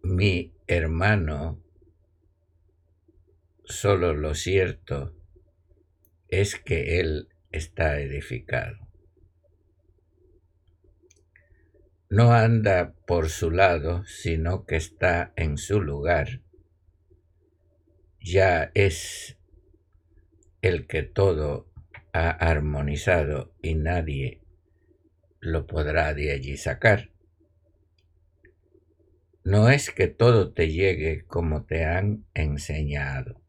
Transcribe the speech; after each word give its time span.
Mi 0.01 0.55
hermano, 0.65 1.63
solo 3.63 4.15
lo 4.15 4.33
cierto 4.33 5.15
es 6.29 6.55
que 6.55 6.99
Él 6.99 7.29
está 7.51 7.99
edificado. 7.99 8.89
No 12.09 12.33
anda 12.33 12.95
por 13.05 13.29
su 13.29 13.51
lado, 13.51 14.03
sino 14.05 14.65
que 14.65 14.77
está 14.77 15.31
en 15.35 15.59
su 15.59 15.79
lugar 15.79 16.41
ya 18.31 18.71
es 18.73 19.37
el 20.61 20.87
que 20.87 21.03
todo 21.03 21.71
ha 22.13 22.29
armonizado 22.29 23.53
y 23.61 23.75
nadie 23.75 24.41
lo 25.39 25.67
podrá 25.67 26.13
de 26.13 26.31
allí 26.31 26.57
sacar. 26.57 27.11
No 29.43 29.69
es 29.69 29.89
que 29.89 30.07
todo 30.07 30.51
te 30.53 30.71
llegue 30.71 31.25
como 31.25 31.65
te 31.65 31.85
han 31.85 32.25
enseñado, 32.33 33.41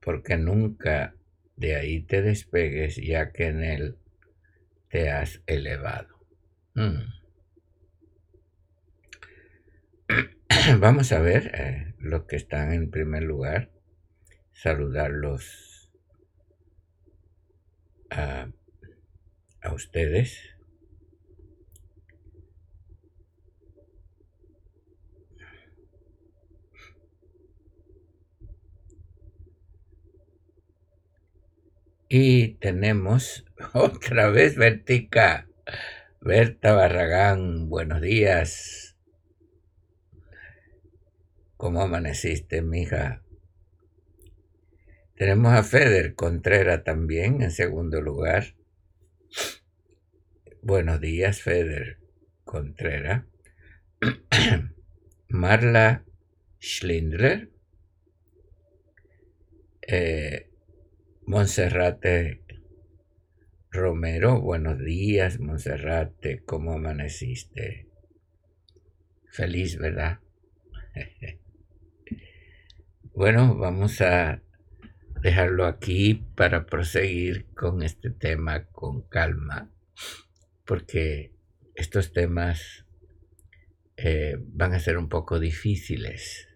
porque 0.00 0.36
nunca 0.36 1.16
de 1.56 1.76
ahí 1.76 2.02
te 2.02 2.22
despegues 2.22 2.96
ya 2.96 3.32
que 3.32 3.48
en 3.48 3.64
él 3.64 3.98
te 4.88 5.10
has 5.10 5.42
elevado. 5.46 6.16
Mm. 6.74 7.16
Vamos 10.78 11.12
a 11.12 11.20
ver 11.20 11.50
eh, 11.54 11.94
los 11.98 12.24
que 12.26 12.36
están 12.36 12.72
en 12.72 12.90
primer 12.90 13.22
lugar, 13.22 13.70
saludarlos 14.52 15.90
a, 18.10 18.48
a 19.62 19.72
ustedes. 19.72 20.56
Y 32.08 32.54
tenemos 32.54 33.44
otra 33.74 34.28
vez 34.30 34.56
Vertica. 34.56 35.48
Berta 36.20 36.72
Barragán, 36.72 37.68
buenos 37.68 38.00
días. 38.00 38.95
¿Cómo 41.56 41.80
amaneciste, 41.80 42.60
mija? 42.60 43.22
Tenemos 45.14 45.54
a 45.54 45.62
Feder 45.62 46.14
Contreras 46.14 46.84
también 46.84 47.40
en 47.40 47.50
segundo 47.50 48.02
lugar. 48.02 48.54
Buenos 50.60 51.00
días, 51.00 51.40
Feder 51.40 51.98
Contreras. 52.44 53.24
Marla 55.28 56.04
Schlindler. 56.60 57.50
Eh, 59.88 60.50
Monserrate 61.24 62.42
Romero, 63.70 64.42
buenos 64.42 64.78
días, 64.78 65.40
Monserrate, 65.40 66.42
¿cómo 66.44 66.72
amaneciste? 66.72 67.88
Feliz, 69.30 69.78
¿verdad? 69.78 70.20
Bueno, 73.16 73.56
vamos 73.56 74.02
a 74.02 74.42
dejarlo 75.22 75.64
aquí 75.64 76.22
para 76.34 76.66
proseguir 76.66 77.46
con 77.54 77.82
este 77.82 78.10
tema 78.10 78.66
con 78.66 79.08
calma, 79.08 79.72
porque 80.66 81.32
estos 81.74 82.12
temas 82.12 82.84
eh, 83.96 84.36
van 84.38 84.74
a 84.74 84.80
ser 84.80 84.98
un 84.98 85.08
poco 85.08 85.40
difíciles. 85.40 86.46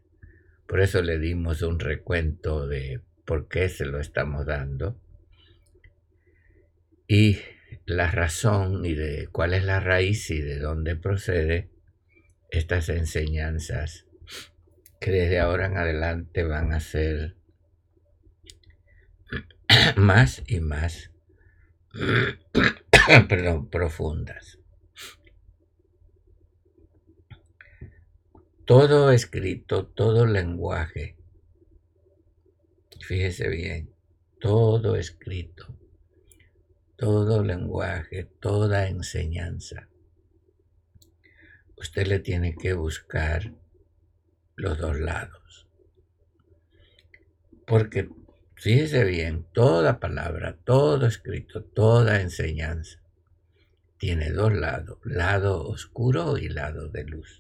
Por 0.69 0.81
eso 0.81 1.01
le 1.01 1.19
dimos 1.19 1.63
un 1.63 1.81
recuento 1.81 2.67
de 2.67 3.01
por 3.25 3.49
qué 3.49 3.71
se 3.71 3.87
lo 3.87 3.99
estamos 3.99 4.45
dando 4.45 5.01
y 7.09 7.39
la 7.87 8.11
razón 8.11 8.85
y 8.85 8.93
de 8.93 9.29
cuál 9.33 9.55
es 9.55 9.65
la 9.65 9.81
raíz 9.81 10.29
y 10.31 10.43
de 10.43 10.59
dónde 10.59 10.95
procede 10.95 11.71
estas 12.51 12.91
enseñanzas 12.91 14.10
que 15.01 15.11
desde 15.11 15.41
ahora 15.41 15.67
en 15.67 15.79
adelante 15.79 16.45
van 16.45 16.73
a 16.73 16.81
ser 16.81 17.37
más 19.97 20.43
y 20.47 20.61
más 20.61 21.11
perdón, 23.29 23.69
profundas. 23.69 24.59
Todo 28.65 29.11
escrito, 29.11 29.87
todo 29.87 30.27
lenguaje, 30.27 31.17
fíjese 33.01 33.49
bien, 33.49 33.93
todo 34.39 34.95
escrito, 34.95 35.77
todo 36.97 37.43
lenguaje, 37.43 38.31
toda 38.39 38.87
enseñanza, 38.87 39.89
usted 41.77 42.07
le 42.07 42.21
tiene 42.21 42.55
que 42.55 42.75
buscar 42.75 43.53
los 44.61 44.79
dos 44.79 44.99
lados. 45.01 45.67
Porque, 47.67 48.09
fíjese 48.55 49.05
bien, 49.05 49.47
toda 49.53 50.01
palabra, 50.01 50.57
todo 50.65 51.07
escrito, 51.07 51.63
toda 51.63 52.21
enseñanza 52.21 53.01
tiene 54.01 54.31
dos 54.31 54.55
lados, 54.55 54.99
lado 55.05 55.69
oscuro 55.69 56.39
y 56.39 56.49
lado 56.49 56.89
de 56.89 57.05
luz. 57.05 57.39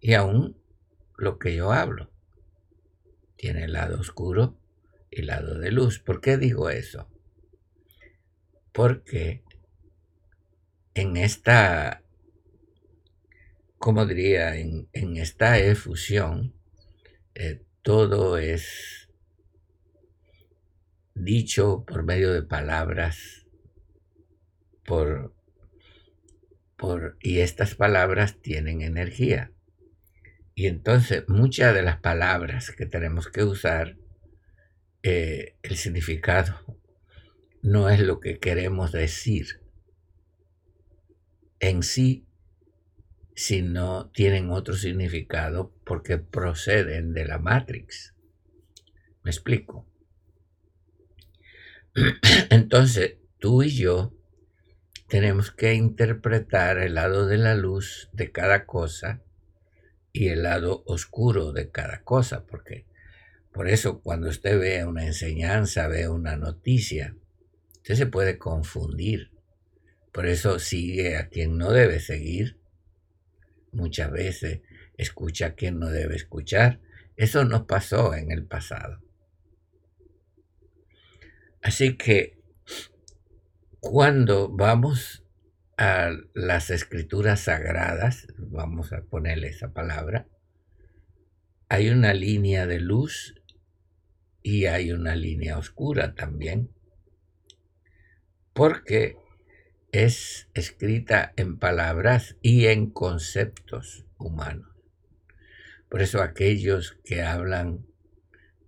Y 0.00 0.14
aún 0.14 0.56
lo 1.18 1.38
que 1.38 1.54
yo 1.54 1.70
hablo. 1.70 2.10
Tiene 3.36 3.68
lado 3.68 4.00
oscuro 4.00 4.58
y 5.10 5.22
lado 5.22 5.58
de 5.58 5.70
luz. 5.70 5.98
¿Por 5.98 6.22
qué 6.22 6.38
digo 6.38 6.70
eso? 6.70 7.08
Porque 8.72 9.44
en 10.94 11.18
esta, 11.18 12.02
como 13.86 14.04
diría, 14.04 14.56
en, 14.56 14.88
esta 15.16 15.60
efusión, 15.60 16.52
eh, 17.36 17.62
todo 17.82 18.36
es 18.36 19.08
dicho 21.14 21.84
por 21.86 22.02
medio 22.02 22.32
de 22.32 22.42
palabras, 22.42 23.46
por, 24.84 25.36
por, 26.76 27.16
y 27.20 27.38
estas 27.38 27.76
palabras 27.76 28.40
tienen 28.42 28.82
energía. 28.82 29.52
Y 30.56 30.66
entonces 30.66 31.22
muchas 31.28 31.72
de 31.72 31.84
las 31.84 32.00
palabras 32.00 32.72
que 32.72 32.86
tenemos 32.86 33.28
que 33.28 33.44
usar, 33.44 33.96
eh, 35.04 35.54
el 35.62 35.76
significado 35.76 36.80
no 37.62 37.88
es 37.88 38.00
lo 38.00 38.18
que 38.18 38.40
queremos 38.40 38.90
decir 38.90 39.60
en 41.60 41.84
sí, 41.84 42.25
sino 43.36 44.10
tienen 44.12 44.50
otro 44.50 44.74
significado 44.74 45.70
porque 45.84 46.16
proceden 46.16 47.12
de 47.12 47.26
la 47.26 47.38
Matrix. 47.38 48.14
¿Me 49.22 49.30
explico? 49.30 49.86
Entonces, 52.50 53.18
tú 53.38 53.62
y 53.62 53.76
yo 53.76 54.14
tenemos 55.06 55.50
que 55.50 55.74
interpretar 55.74 56.78
el 56.78 56.94
lado 56.94 57.26
de 57.26 57.36
la 57.36 57.54
luz 57.54 58.08
de 58.14 58.32
cada 58.32 58.64
cosa 58.64 59.22
y 60.12 60.28
el 60.28 60.42
lado 60.42 60.82
oscuro 60.86 61.52
de 61.52 61.70
cada 61.70 62.02
cosa, 62.02 62.46
porque 62.46 62.86
por 63.52 63.68
eso 63.68 64.00
cuando 64.00 64.30
usted 64.30 64.58
ve 64.58 64.84
una 64.86 65.04
enseñanza, 65.04 65.88
ve 65.88 66.08
una 66.08 66.36
noticia, 66.36 67.14
usted 67.74 67.96
se 67.96 68.06
puede 68.06 68.38
confundir. 68.38 69.30
Por 70.10 70.26
eso 70.26 70.58
sigue 70.58 71.18
a 71.18 71.28
quien 71.28 71.58
no 71.58 71.70
debe 71.70 72.00
seguir. 72.00 72.56
Muchas 73.72 74.10
veces 74.10 74.60
escucha 74.96 75.46
a 75.46 75.54
quien 75.54 75.78
no 75.78 75.90
debe 75.90 76.16
escuchar. 76.16 76.80
Eso 77.16 77.44
nos 77.44 77.62
pasó 77.62 78.14
en 78.14 78.30
el 78.30 78.46
pasado. 78.46 79.02
Así 81.62 81.96
que 81.96 82.38
cuando 83.80 84.48
vamos 84.48 85.24
a 85.76 86.10
las 86.34 86.70
escrituras 86.70 87.40
sagradas, 87.40 88.26
vamos 88.38 88.92
a 88.92 89.02
ponerle 89.02 89.48
esa 89.48 89.72
palabra, 89.72 90.26
hay 91.68 91.90
una 91.90 92.14
línea 92.14 92.66
de 92.66 92.80
luz 92.80 93.34
y 94.42 94.66
hay 94.66 94.92
una 94.92 95.16
línea 95.16 95.58
oscura 95.58 96.14
también, 96.14 96.70
porque 98.52 99.16
es 100.04 100.48
escrita 100.54 101.32
en 101.36 101.58
palabras 101.58 102.36
y 102.42 102.66
en 102.66 102.90
conceptos 102.90 104.04
humanos. 104.18 104.68
Por 105.88 106.02
eso 106.02 106.22
aquellos 106.22 106.98
que 107.04 107.22
hablan 107.22 107.86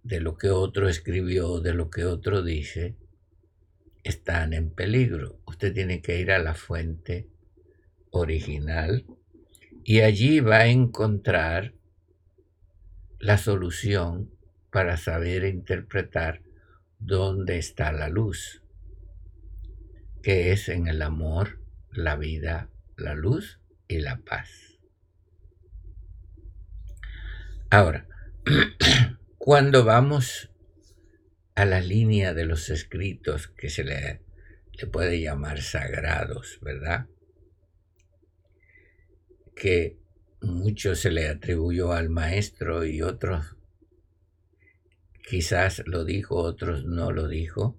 de 0.03 0.21
lo 0.21 0.37
que 0.37 0.51
otro 0.51 0.89
escribió, 0.89 1.61
de 1.61 1.75
lo 1.75 1.91
que 1.91 2.05
otro 2.05 2.43
dice, 2.43 2.97
están 4.05 4.53
en 4.53 4.71
peligro. 4.71 5.41
Usted 5.47 5.75
tiene 5.75 6.01
que 6.01 6.19
ir 6.21 6.31
a 6.31 6.39
la 6.39 6.55
fuente 6.55 7.29
original 8.11 9.05
y 9.85 10.01
allí 10.01 10.41
va 10.41 10.59
a 10.59 10.67
encontrar 10.69 11.75
la 13.19 13.37
solución 13.39 14.31
para 14.71 14.97
saber 14.97 15.45
interpretar 15.45 16.43
dónde 16.99 17.59
está 17.59 17.93
la 17.93 18.09
luz, 18.09 18.63
que 20.23 20.53
es 20.53 20.69
en 20.69 20.87
el 20.87 21.03
amor, 21.03 21.61
la 21.93 22.17
vida, 22.17 22.71
la 22.97 23.15
luz 23.15 23.61
y 23.87 23.99
la 23.99 24.19
paz. 24.19 24.79
Ahora, 27.71 28.09
cuando 29.39 29.85
vamos 29.85 30.51
a 31.55 31.65
la 31.65 31.81
línea 31.81 32.35
de 32.35 32.45
los 32.45 32.71
escritos 32.71 33.49
que 33.49 33.69
se 33.69 33.85
le, 33.85 34.23
le 34.73 34.87
puede 34.87 35.21
llamar 35.21 35.61
sagrados, 35.61 36.59
¿verdad? 36.63 37.07
Que 39.55 39.99
mucho 40.41 40.95
se 40.95 41.11
le 41.11 41.29
atribuyó 41.29 41.93
al 41.93 42.11
maestro 42.11 42.85
y 42.85 43.03
otros 43.03 43.57
quizás 45.29 45.83
lo 45.87 46.05
dijo, 46.05 46.37
otros 46.37 46.87
no 46.87 47.13
lo 47.13 47.29
dijo, 47.29 47.79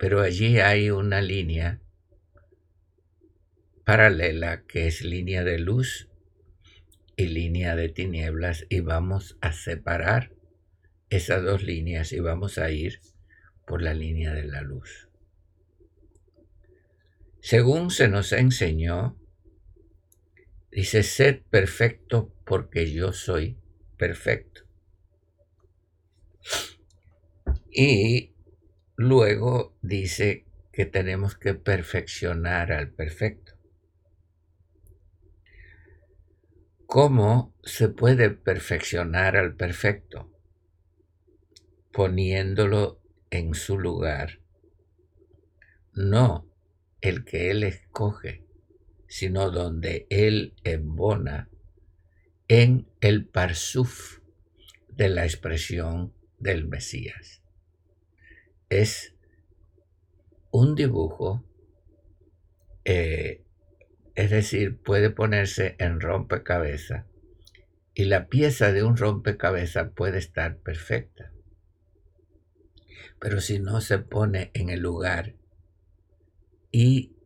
pero 0.00 0.22
allí 0.22 0.60
hay 0.60 0.90
una 0.90 1.20
línea 1.20 1.78
paralela 3.84 4.64
que 4.66 4.86
es 4.86 5.02
línea 5.02 5.44
de 5.44 5.58
luz 5.58 6.08
y 7.16 7.26
línea 7.26 7.76
de 7.76 7.90
tinieblas 7.90 8.64
y 8.70 8.80
vamos 8.80 9.36
a 9.42 9.52
separar 9.52 10.32
esas 11.10 11.44
dos 11.44 11.62
líneas 11.62 12.14
y 12.14 12.20
vamos 12.20 12.56
a 12.56 12.70
ir 12.70 13.02
por 13.66 13.82
la 13.82 13.92
línea 13.92 14.32
de 14.32 14.44
la 14.44 14.62
luz. 14.62 15.10
Según 17.42 17.90
se 17.90 18.08
nos 18.08 18.32
enseñó, 18.32 19.18
dice, 20.70 21.02
sed 21.02 21.42
perfecto 21.50 22.32
porque 22.46 22.90
yo 22.90 23.12
soy 23.12 23.58
perfecto. 23.98 24.62
Y 27.70 28.30
luego 29.00 29.74
dice 29.80 30.44
que 30.72 30.84
tenemos 30.84 31.34
que 31.34 31.54
perfeccionar 31.54 32.70
al 32.70 32.90
perfecto. 32.90 33.54
¿Cómo 36.84 37.54
se 37.62 37.88
puede 37.88 38.28
perfeccionar 38.30 39.38
al 39.38 39.54
perfecto? 39.56 40.30
poniéndolo 41.92 43.00
en 43.30 43.54
su 43.54 43.78
lugar. 43.78 44.40
No 45.92 46.46
el 47.00 47.24
que 47.24 47.50
Él 47.50 47.64
escoge, 47.64 48.44
sino 49.08 49.50
donde 49.50 50.06
Él 50.10 50.54
embona 50.62 51.48
en 52.48 52.86
el 53.00 53.26
parsuf 53.26 54.20
de 54.88 55.08
la 55.08 55.24
expresión 55.24 56.12
del 56.38 56.68
Mesías. 56.68 57.39
Es 58.70 59.14
un 60.52 60.76
dibujo, 60.76 61.44
eh, 62.84 63.44
es 64.14 64.30
decir, 64.30 64.80
puede 64.80 65.10
ponerse 65.10 65.74
en 65.78 66.00
rompecabezas 66.00 67.04
y 67.94 68.04
la 68.04 68.28
pieza 68.28 68.72
de 68.72 68.84
un 68.84 68.96
rompecabezas 68.96 69.90
puede 69.92 70.18
estar 70.18 70.58
perfecta. 70.58 71.32
Pero 73.18 73.40
si 73.40 73.58
no 73.58 73.80
se 73.80 73.98
pone 73.98 74.52
en 74.54 74.70
el 74.70 74.80
lugar 74.80 75.34
y 76.70 77.16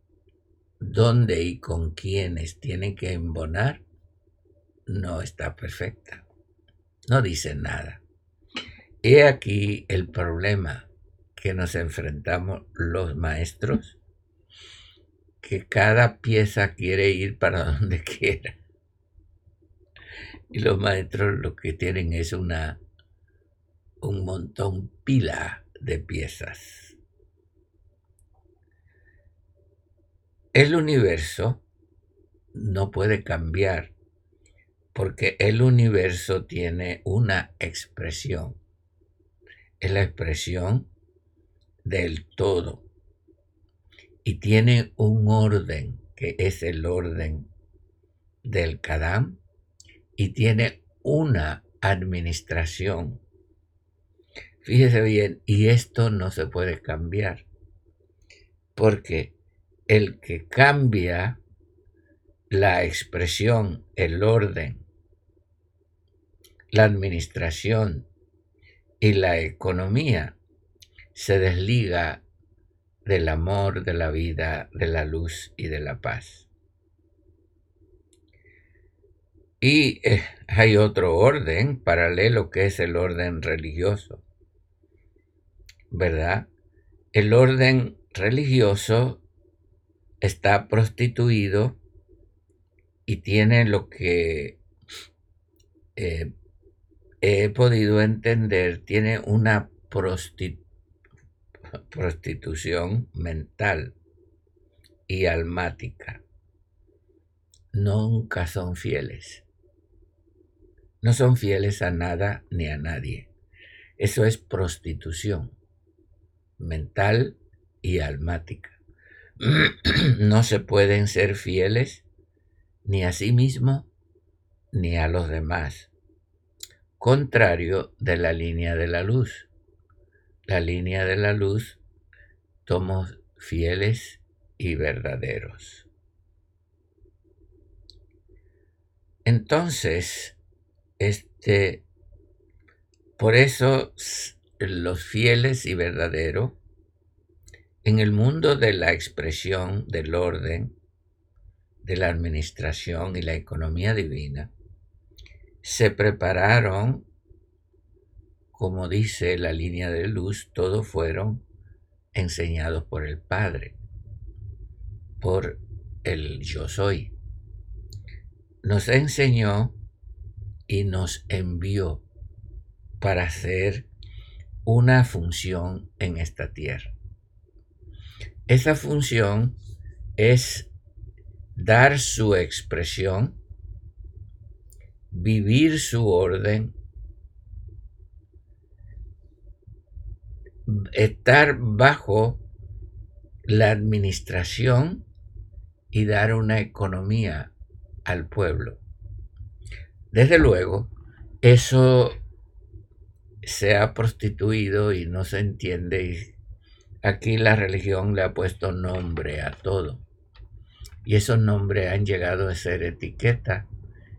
dónde 0.79 1.43
y 1.43 1.59
con 1.59 1.91
quiénes 1.91 2.59
tienen 2.59 2.95
que 2.95 3.13
embonar, 3.13 3.83
no 4.87 5.21
está 5.21 5.55
perfecta. 5.55 6.25
No 7.07 7.21
dice 7.21 7.53
nada. 7.53 8.01
He 9.03 9.23
aquí 9.23 9.85
el 9.87 10.09
problema 10.09 10.84
que 11.45 11.53
nos 11.53 11.75
enfrentamos 11.75 12.63
los 12.73 13.15
maestros, 13.15 13.99
que 15.41 15.67
cada 15.67 16.17
pieza 16.17 16.73
quiere 16.73 17.11
ir 17.11 17.37
para 17.37 17.63
donde 17.79 18.03
quiera. 18.03 18.57
Y 20.49 20.61
los 20.61 20.79
maestros 20.79 21.37
lo 21.37 21.55
que 21.55 21.73
tienen 21.73 22.13
es 22.13 22.33
una 22.33 22.79
un 24.01 24.25
montón 24.25 24.89
pila 25.03 25.63
de 25.79 25.99
piezas. 25.99 26.97
El 30.51 30.75
universo 30.75 31.61
no 32.55 32.89
puede 32.89 33.23
cambiar 33.23 33.93
porque 34.93 35.35
el 35.37 35.61
universo 35.61 36.45
tiene 36.47 37.03
una 37.05 37.53
expresión. 37.59 38.55
Es 39.79 39.91
la 39.91 40.01
expresión 40.01 40.89
del 41.85 42.25
todo. 42.25 42.83
Y 44.25 44.39
tiene 44.39 44.91
un 44.97 45.29
orden 45.29 46.01
que 46.15 46.35
es 46.37 46.63
el 46.63 46.85
orden 46.85 47.47
del 48.43 48.81
Kadam 48.81 49.39
y 50.17 50.29
tiene 50.29 50.83
una 51.01 51.63
administración 51.79 53.21
Fíjese 54.65 55.01
bien, 55.01 55.43
y 55.45 55.67
esto 55.67 56.09
no 56.09 56.31
se 56.31 56.47
puede 56.47 56.81
cambiar, 56.81 57.45
porque 58.73 59.35
el 59.85 60.19
que 60.19 60.47
cambia 60.47 61.39
la 62.49 62.83
expresión, 62.83 63.85
el 63.95 64.23
orden 64.23 64.83
la 66.71 66.83
administración 66.85 68.07
y 68.99 69.13
la 69.13 69.39
economía 69.39 70.34
se 71.15 71.39
desliga 71.39 72.21
del 73.05 73.29
amor, 73.29 73.85
de 73.85 73.93
la 73.93 74.11
vida, 74.11 74.69
de 74.73 74.85
la 74.85 75.05
luz 75.05 75.53
y 75.55 75.67
de 75.67 75.79
la 75.79 76.01
paz. 76.01 76.49
Y 79.61 80.01
eh, 80.07 80.23
hay 80.47 80.75
otro 80.75 81.15
orden 81.15 81.79
paralelo 81.79 82.49
que 82.49 82.65
es 82.65 82.81
el 82.81 82.97
orden 82.97 83.41
religioso, 83.41 84.21
¿verdad? 85.89 86.49
El 87.13 87.31
orden 87.31 87.97
religioso 88.13 89.21
está 90.19 90.67
prostituido 90.67 91.79
y 93.05 93.17
tiene 93.21 93.63
lo 93.63 93.87
que 93.87 94.59
eh, 95.95 96.33
he 97.21 97.49
podido 97.49 98.01
entender, 98.01 98.79
tiene 98.79 99.19
una 99.19 99.69
prostitución 99.89 100.64
mental 103.13 103.93
y 105.07 105.25
almática. 105.25 106.23
Nunca 107.71 108.47
son 108.47 108.75
fieles. 108.75 109.43
No 111.01 111.13
son 111.13 111.37
fieles 111.37 111.81
a 111.81 111.91
nada 111.91 112.43
ni 112.49 112.67
a 112.67 112.77
nadie. 112.77 113.29
Eso 113.97 114.25
es 114.25 114.37
prostitución 114.37 115.51
mental 116.57 117.37
y 117.81 117.99
almática. 117.99 118.71
no 120.19 120.43
se 120.43 120.59
pueden 120.59 121.07
ser 121.07 121.35
fieles 121.35 122.03
ni 122.83 123.03
a 123.03 123.11
sí 123.11 123.31
mismo 123.31 123.87
ni 124.71 124.97
a 124.97 125.07
los 125.07 125.29
demás, 125.29 125.89
contrario 126.97 127.93
de 127.99 128.17
la 128.17 128.33
línea 128.33 128.75
de 128.75 128.87
la 128.87 129.03
luz. 129.03 129.49
La 130.47 130.59
línea 130.59 131.05
de 131.05 131.15
la 131.15 131.33
luz 131.33 131.79
somos 132.67 133.19
fieles 133.37 134.19
y 134.57 134.75
verdaderos. 134.75 135.87
Entonces, 139.23 140.37
este, 140.99 141.83
por 143.17 143.35
eso 143.35 143.93
los 144.59 145.03
fieles 145.03 145.65
y 145.65 145.73
verdaderos 145.73 146.53
en 147.83 147.99
el 147.99 148.11
mundo 148.11 148.55
de 148.55 148.73
la 148.73 148.93
expresión 148.93 149.87
del 149.87 150.15
orden, 150.15 150.75
de 151.83 151.97
la 151.97 152.09
administración 152.09 153.15
y 153.15 153.21
la 153.21 153.35
economía 153.35 153.93
divina, 153.93 154.51
se 155.61 155.91
prepararon, 155.91 157.04
como 158.57 158.87
dice 158.87 159.37
la 159.37 159.51
línea 159.51 159.89
de 159.89 160.07
luz, 160.07 160.49
todos 160.53 160.87
fueron 160.87 161.43
enseñados 162.13 162.85
por 162.85 163.05
el 163.05 163.19
Padre, 163.19 163.75
por 165.19 165.59
el 166.03 166.41
yo 166.41 166.69
soy. 166.69 167.13
Nos 168.63 168.87
enseñó 168.87 169.75
y 170.67 170.85
nos 170.85 171.25
envió 171.27 172.03
para 172.99 173.23
hacer 173.23 173.87
una 174.63 175.03
función 175.03 175.91
en 175.99 176.17
esta 176.17 176.53
tierra. 176.53 176.95
Esa 178.47 178.75
función 178.75 179.57
es 180.17 180.71
dar 181.55 181.99
su 181.99 182.35
expresión, 182.35 183.35
vivir 185.11 185.79
su 185.79 186.07
orden, 186.07 186.74
estar 190.93 191.57
bajo 191.59 192.39
la 193.43 193.71
administración 193.71 195.05
y 195.91 196.05
dar 196.05 196.33
una 196.33 196.59
economía 196.59 197.51
al 198.03 198.27
pueblo. 198.27 198.79
Desde 200.11 200.39
luego, 200.39 200.89
eso 201.41 202.11
se 203.43 203.75
ha 203.75 203.93
prostituido 203.93 204.93
y 204.93 205.05
no 205.05 205.23
se 205.23 205.39
entiende 205.39 206.35
Aquí 207.05 207.37
la 207.37 207.55
religión 207.55 208.15
le 208.15 208.23
ha 208.23 208.33
puesto 208.33 208.71
nombre 208.71 209.41
a 209.41 209.51
todo. 209.51 209.99
Y 211.05 211.15
esos 211.15 211.37
nombres 211.37 211.91
han 211.91 212.03
llegado 212.03 212.49
a 212.49 212.55
ser 212.55 212.81
etiqueta 212.81 213.67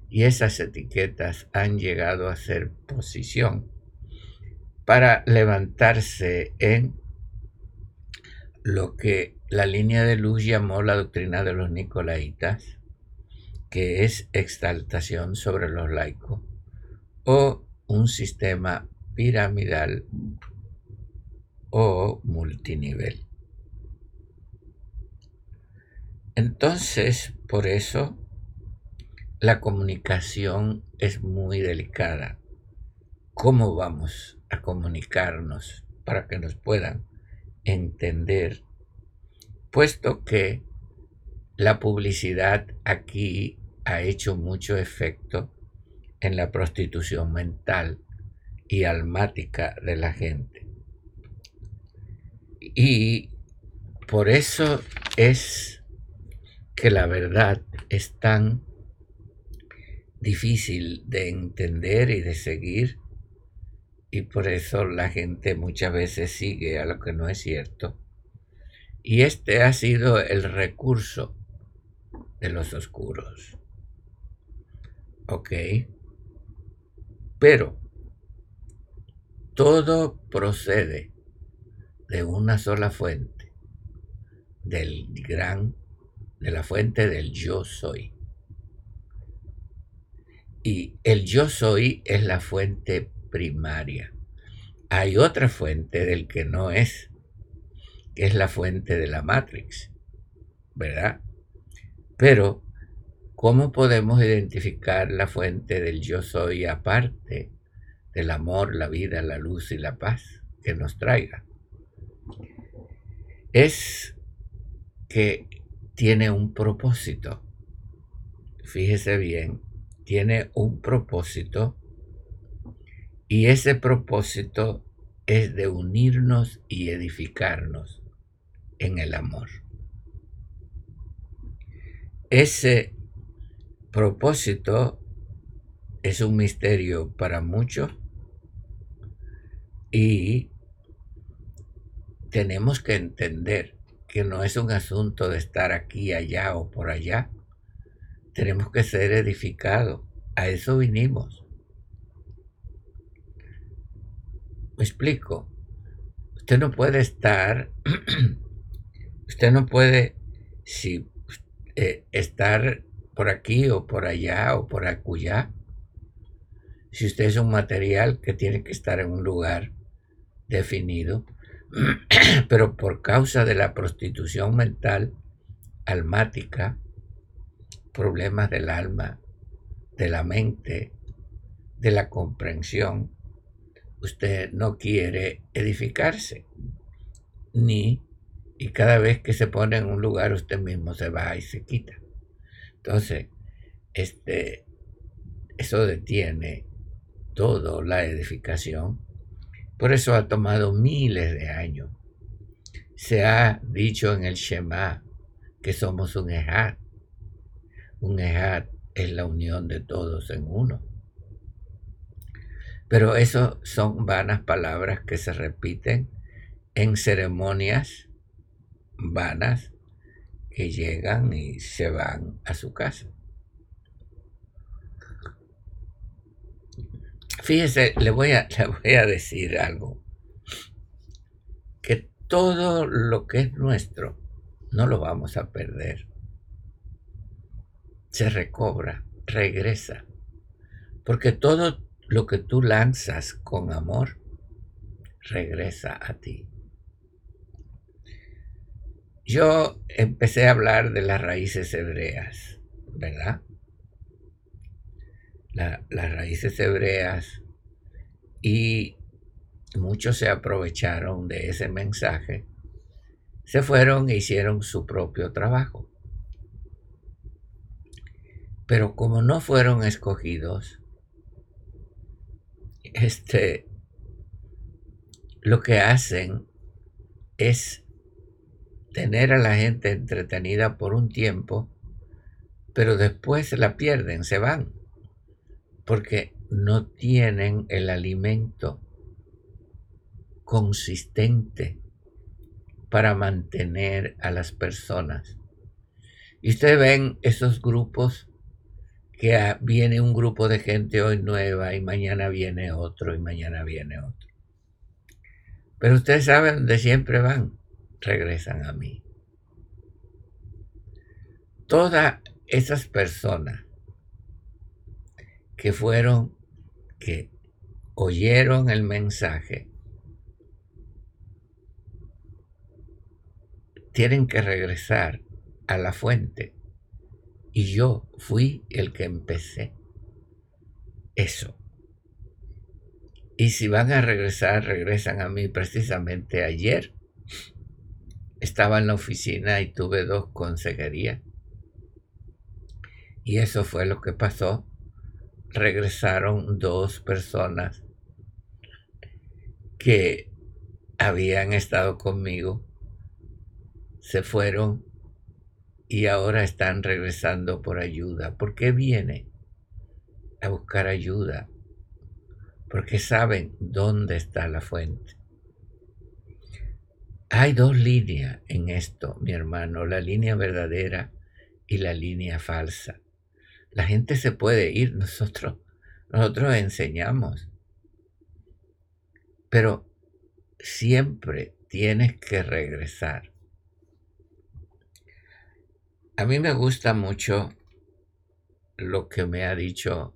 y 0.09 0.23
esas 0.23 0.61
etiquetas 0.61 1.49
han 1.53 1.81
llegado 1.81 2.29
a 2.29 2.37
ser 2.37 2.71
posición 2.87 3.73
para 4.87 5.25
levantarse 5.26 6.55
en 6.61 6.95
lo 8.62 8.97
que 8.97 9.37
la 9.49 9.66
línea 9.66 10.05
de 10.05 10.16
luz 10.16 10.45
llamó 10.45 10.81
la 10.83 10.95
doctrina 10.95 11.43
de 11.43 11.52
los 11.52 11.71
nicolaitas, 11.71 12.78
que 13.69 14.05
es 14.05 14.28
exaltación 14.33 15.35
sobre 15.35 15.69
los 15.69 15.90
laicos, 15.90 16.40
o 17.25 17.66
un 17.88 18.07
sistema 18.07 18.88
piramidal 19.14 20.05
o 21.71 22.21
multinivel. 22.23 23.26
Entonces, 26.37 27.35
por 27.49 27.66
eso, 27.66 28.16
la 29.40 29.61
comunicación 29.61 30.85
es 30.99 31.23
muy 31.23 31.61
delicada. 31.61 32.38
¿Cómo 33.35 33.75
vamos 33.75 34.36
a 34.50 34.62
comunicarnos 34.62 35.85
para 36.05 36.26
que 36.26 36.38
nos 36.38 36.55
puedan 36.55 37.07
entender? 37.65 38.62
Puesto 39.71 40.25
que 40.25 40.62
la 41.57 41.81
publicidad 41.81 42.67
aquí 42.85 43.59
ha 43.85 44.03
hecho 44.03 44.37
mucho 44.37 44.76
efecto 44.76 45.53
en 46.21 46.37
la 46.37 46.50
prostitución 46.50 47.33
mental 47.33 48.00
y 48.69 48.85
almática 48.85 49.76
de 49.83 49.97
la 49.97 50.12
gente. 50.12 50.67
Y 52.61 53.31
por 54.09 54.29
eso 54.29 54.83
es 55.17 55.83
que 56.75 56.91
la 56.91 57.07
verdad 57.07 57.62
es 57.88 58.19
tan 58.19 58.62
difícil 60.21 61.05
de 61.07 61.29
entender 61.29 62.11
y 62.11 62.21
de 62.21 62.35
seguir 62.35 62.99
y 64.16 64.23
por 64.23 64.49
eso 64.49 64.87
la 64.87 65.11
gente 65.11 65.54
muchas 65.54 65.92
veces 65.92 66.32
sigue 66.32 66.78
a 66.78 66.87
lo 66.87 66.99
que 67.00 67.12
no 67.12 67.28
es 67.28 67.37
cierto. 67.37 67.99
Y 69.02 69.23
este 69.23 69.62
ha 69.62 69.75
sido 69.75 70.18
el 70.18 70.42
recurso 70.42 71.37
de 72.40 72.49
los 72.49 72.73
oscuros. 72.73 73.58
¿Ok? 75.28 75.52
Pero 77.38 77.78
todo 79.52 80.18
procede 80.30 81.12
de 82.08 82.25
una 82.25 82.56
sola 82.56 82.90
fuente, 82.90 83.52
del 84.64 85.08
gran, 85.12 85.76
de 86.40 86.52
la 86.52 86.62
fuente 86.62 87.06
del 87.11 87.32
yo 87.32 87.64
soy. 87.64 88.14
Y 90.62 90.99
el 91.04 91.26
yo 91.26 91.50
soy 91.50 92.02
es 92.06 92.25
la 92.25 92.40
fuente 92.40 93.12
primaria. 93.37 94.14
Hay 94.88 95.19
otra 95.19 95.50
fuente 95.50 96.07
del 96.07 96.26
que 96.26 96.47
no 96.47 96.71
es, 96.71 97.11
que 98.14 98.25
es 98.25 98.35
la 98.35 98.49
fuente 98.49 98.97
de 98.97 99.07
la 99.07 99.21
Matrix, 99.21 99.93
¿verdad? 100.75 101.21
Pero, 102.16 102.64
¿cómo 103.35 103.73
podemos 103.73 104.23
identificar 104.23 105.11
la 105.11 105.26
fuente 105.26 105.83
del 105.83 106.00
yo 106.00 106.23
soy 106.23 106.64
aparte 106.64 107.52
del 108.14 108.31
amor, 108.31 108.75
la 108.75 108.88
vida, 108.88 109.21
la 109.21 109.37
luz 109.37 109.71
y 109.71 109.76
la 109.76 109.97
paz 109.97 110.43
que 110.62 110.75
nos 110.75 110.97
traiga? 110.97 111.45
es 113.52 114.14
que 115.09 115.47
tiene 115.95 116.31
un 116.31 116.52
propósito. 116.52 117.43
Fíjese 118.64 119.16
bien, 119.16 119.62
tiene 120.05 120.50
un 120.52 120.83
propósito 120.83 121.78
y 123.28 123.47
ese 123.47 123.75
propósito 123.75 124.85
es 125.26 125.54
de 125.54 125.68
unirnos 125.68 126.61
y 126.68 126.90
edificarnos 126.90 128.02
en 128.78 128.99
el 128.99 129.14
amor. 129.14 129.49
Ese 132.30 132.95
propósito 133.90 135.00
es 136.02 136.21
un 136.21 136.37
misterio 136.37 137.12
para 137.16 137.40
muchos 137.40 137.92
y 139.90 140.50
tenemos 142.30 142.80
que 142.80 142.95
entender 142.97 143.76
que 144.06 144.23
no 144.23 144.45
es 144.45 144.56
un 144.56 144.71
asunto 144.71 145.28
de 145.28 145.38
estar 145.38 145.73
aquí, 145.73 146.12
allá 146.12 146.54
o 146.56 146.71
por 146.71 146.90
allá. 146.90 147.30
Tenemos 148.35 148.71
que 148.71 148.85
ser 148.85 149.12
edificados. 149.12 150.02
A 150.37 150.49
eso 150.49 150.78
vinimos. 150.78 151.46
Me 154.76 154.85
explico. 154.85 155.49
Usted 156.35 156.59
no 156.59 156.71
puede 156.71 157.00
estar, 157.00 157.73
usted 159.26 159.50
no 159.50 159.66
puede 159.66 160.16
si, 160.64 161.11
eh, 161.75 162.04
estar 162.12 162.85
por 163.14 163.30
aquí 163.30 163.71
o 163.71 163.87
por 163.87 164.04
allá 164.04 164.54
o 164.54 164.68
por 164.68 164.87
acullá. 164.87 165.50
Si 166.92 167.06
usted 167.06 167.25
es 167.25 167.37
un 167.37 167.50
material 167.50 168.21
que 168.21 168.35
tiene 168.35 168.62
que 168.62 168.73
estar 168.73 169.00
en 169.00 169.11
un 169.11 169.25
lugar 169.25 169.73
definido, 170.47 171.25
pero 172.49 172.76
por 172.76 173.00
causa 173.00 173.45
de 173.45 173.54
la 173.54 173.73
prostitución 173.73 174.54
mental, 174.54 175.14
almática, 175.87 176.78
problemas 177.92 178.50
del 178.50 178.68
alma, 178.68 179.21
de 179.97 180.09
la 180.11 180.23
mente, 180.23 180.92
de 181.78 181.90
la 181.90 182.11
comprensión, 182.11 183.15
usted 184.00 184.53
no 184.53 184.79
quiere 184.79 185.43
edificarse, 185.55 186.47
ni, 187.53 188.03
y 188.59 188.69
cada 188.69 188.99
vez 188.99 189.21
que 189.21 189.33
se 189.33 189.47
pone 189.47 189.76
en 189.76 189.87
un 189.87 190.00
lugar 190.00 190.33
usted 190.33 190.59
mismo 190.59 190.95
se 190.95 191.09
va 191.09 191.37
y 191.37 191.43
se 191.43 191.65
quita. 191.65 191.95
Entonces, 192.76 193.29
este, 193.95 194.65
eso 195.57 195.87
detiene 195.87 196.67
toda 197.35 197.85
la 197.85 198.05
edificación. 198.05 199.00
Por 199.79 199.93
eso 199.93 200.15
ha 200.15 200.29
tomado 200.29 200.73
miles 200.73 201.33
de 201.33 201.49
años. 201.49 201.91
Se 202.95 203.25
ha 203.25 203.61
dicho 203.62 204.15
en 204.15 204.25
el 204.25 204.35
Shema 204.35 205.03
que 205.62 205.73
somos 205.73 206.17
un 206.17 206.31
Ejad. 206.31 206.76
Un 208.00 208.21
Ejad 208.21 208.67
es 208.95 209.12
la 209.12 209.26
unión 209.26 209.69
de 209.69 209.81
todos 209.81 210.31
en 210.31 210.45
uno. 210.47 210.83
Pero 212.88 213.16
eso 213.16 213.61
son 213.64 214.07
vanas 214.07 214.43
palabras 214.43 215.00
que 215.07 215.19
se 215.19 215.33
repiten 215.33 216.11
en 216.75 216.97
ceremonias 216.97 218.09
vanas 218.99 219.73
que 220.50 220.71
llegan 220.71 221.33
y 221.33 221.61
se 221.61 221.90
van 221.90 222.40
a 222.45 222.55
su 222.55 222.73
casa. 222.73 223.07
Fíjese, 227.43 227.95
le 227.99 228.11
voy 228.11 228.33
a, 228.33 228.49
le 228.59 228.66
voy 228.66 228.95
a 228.95 229.07
decir 229.07 229.59
algo. 229.59 230.02
Que 231.83 232.11
todo 232.26 232.87
lo 232.87 233.26
que 233.26 233.40
es 233.40 233.52
nuestro 233.52 234.19
no 234.73 234.87
lo 234.87 234.99
vamos 234.99 235.37
a 235.37 235.52
perder. 235.52 236.07
Se 238.11 238.31
recobra, 238.31 239.05
regresa. 239.26 240.05
Porque 241.05 241.33
todo 241.33 241.86
lo 242.09 242.27
que 242.27 242.39
tú 242.39 242.63
lanzas 242.63 243.35
con 243.35 243.73
amor 243.73 244.21
regresa 245.21 245.99
a 246.01 246.15
ti. 246.15 246.49
Yo 249.25 249.83
empecé 249.89 250.47
a 250.47 250.53
hablar 250.53 250.93
de 250.93 251.03
las 251.03 251.21
raíces 251.21 251.75
hebreas, 251.75 252.61
¿verdad? 252.95 253.43
las 255.57 256.13
raíces 256.13 256.61
hebreas 256.61 257.43
y 258.43 258.99
muchos 259.75 260.19
se 260.19 260.29
aprovecharon 260.29 261.29
de 261.29 261.49
ese 261.49 261.69
mensaje, 261.69 262.47
se 263.45 263.63
fueron 263.63 264.11
e 264.11 264.17
hicieron 264.17 264.63
su 264.63 264.85
propio 264.85 265.33
trabajo. 265.33 265.91
Pero 268.67 268.97
como 268.97 269.23
no 269.23 269.41
fueron 269.41 269.83
escogidos, 269.83 270.83
este, 272.97 273.67
lo 275.42 275.61
que 275.61 275.81
hacen 275.81 276.47
es 277.37 277.85
tener 278.92 279.33
a 279.33 279.38
la 279.38 279.55
gente 279.55 279.90
entretenida 279.90 280.79
por 280.79 280.94
un 280.94 281.11
tiempo, 281.11 281.68
pero 282.73 282.97
después 282.97 283.53
la 283.53 283.77
pierden, 283.77 284.25
se 284.25 284.38
van, 284.38 284.73
porque 285.85 286.35
no 286.49 286.87
tienen 286.87 287.66
el 287.68 287.90
alimento 287.90 288.81
consistente 290.44 291.79
para 292.88 293.14
mantener 293.14 294.16
a 294.20 294.31
las 294.31 294.53
personas. 294.53 295.37
Y 296.40 296.51
ustedes 296.51 296.79
ven 296.79 297.18
esos 297.20 297.61
grupos 297.61 298.26
que 299.16 299.57
viene 299.61 300.00
un 300.00 300.12
grupo 300.12 300.48
de 300.48 300.59
gente 300.59 301.02
hoy 301.02 301.22
nueva 301.22 301.74
y 301.74 301.81
mañana 301.81 302.29
viene 302.29 302.72
otro 302.72 303.14
y 303.14 303.18
mañana 303.18 303.64
viene 303.64 303.98
otro. 303.98 304.29
Pero 305.79 305.94
ustedes 305.94 306.26
saben 306.26 306.57
dónde 306.57 306.79
siempre 306.79 307.20
van, 307.20 307.59
regresan 308.00 308.66
a 308.66 308.72
mí. 308.72 309.02
Todas 311.66 312.20
esas 312.46 312.87
personas 312.87 313.64
que 315.57 315.72
fueron, 315.72 316.37
que 316.98 317.31
oyeron 317.94 318.68
el 318.68 318.83
mensaje, 318.83 319.68
tienen 323.92 324.26
que 324.26 324.42
regresar 324.42 325.22
a 325.66 325.79
la 325.79 325.94
fuente 325.94 326.56
y 327.57 327.73
yo 327.73 328.07
fui 328.19 328.66
el 328.69 328.92
que 328.92 329.05
empecé 329.05 329.73
eso. 331.14 331.57
Y 333.38 333.49
si 333.49 333.66
van 333.66 333.90
a 333.92 334.03
regresar, 334.03 334.66
regresan 334.66 335.23
a 335.23 335.31
mí. 335.31 335.49
Precisamente 335.49 336.45
ayer 336.45 336.92
estaba 338.40 338.79
en 338.79 338.88
la 338.88 338.92
oficina 338.92 339.62
y 339.62 339.73
tuve 339.73 340.05
dos 340.05 340.29
consejerías. 340.35 341.23
Y 343.25 343.38
eso 343.38 343.64
fue 343.64 343.87
lo 343.87 344.03
que 344.03 344.12
pasó. 344.12 344.69
Regresaron 345.49 346.59
dos 346.59 347.01
personas 347.01 347.85
que 349.79 350.31
habían 350.99 351.55
estado 351.55 351.97
conmigo. 351.97 352.66
Se 354.01 354.23
fueron 354.23 354.86
y 355.88 356.07
ahora 356.07 356.42
están 356.42 356.83
regresando 356.83 357.62
por 357.62 357.79
ayuda. 357.79 358.37
¿Por 358.37 358.55
qué 358.55 358.72
viene 358.72 359.29
a 360.40 360.49
buscar 360.49 360.87
ayuda? 360.87 361.49
Porque 362.68 362.99
saben 362.99 363.57
dónde 363.61 364.16
está 364.16 364.49
la 364.49 364.61
fuente. 364.61 365.16
Hay 367.29 367.53
dos 367.53 367.77
líneas 367.77 368.40
en 368.49 368.68
esto, 368.68 369.16
mi 369.20 369.33
hermano, 369.33 369.85
la 369.85 370.01
línea 370.01 370.35
verdadera 370.35 371.12
y 371.66 371.79
la 371.79 371.92
línea 371.92 372.38
falsa. 372.38 373.01
La 373.70 373.85
gente 373.85 374.16
se 374.16 374.33
puede 374.33 374.72
ir, 374.72 374.94
nosotros, 374.96 375.59
nosotros 376.09 376.55
enseñamos, 376.55 377.49
pero 379.49 379.88
siempre 380.59 381.55
tienes 381.68 382.16
que 382.18 382.42
regresar 382.42 383.36
a 386.16 386.24
mí 386.24 386.38
me 386.40 386.52
gusta 386.55 386.94
mucho 386.94 387.50
lo 388.79 389.09
que 389.09 389.26
me 389.26 389.44
ha 389.44 389.55
dicho 389.55 390.14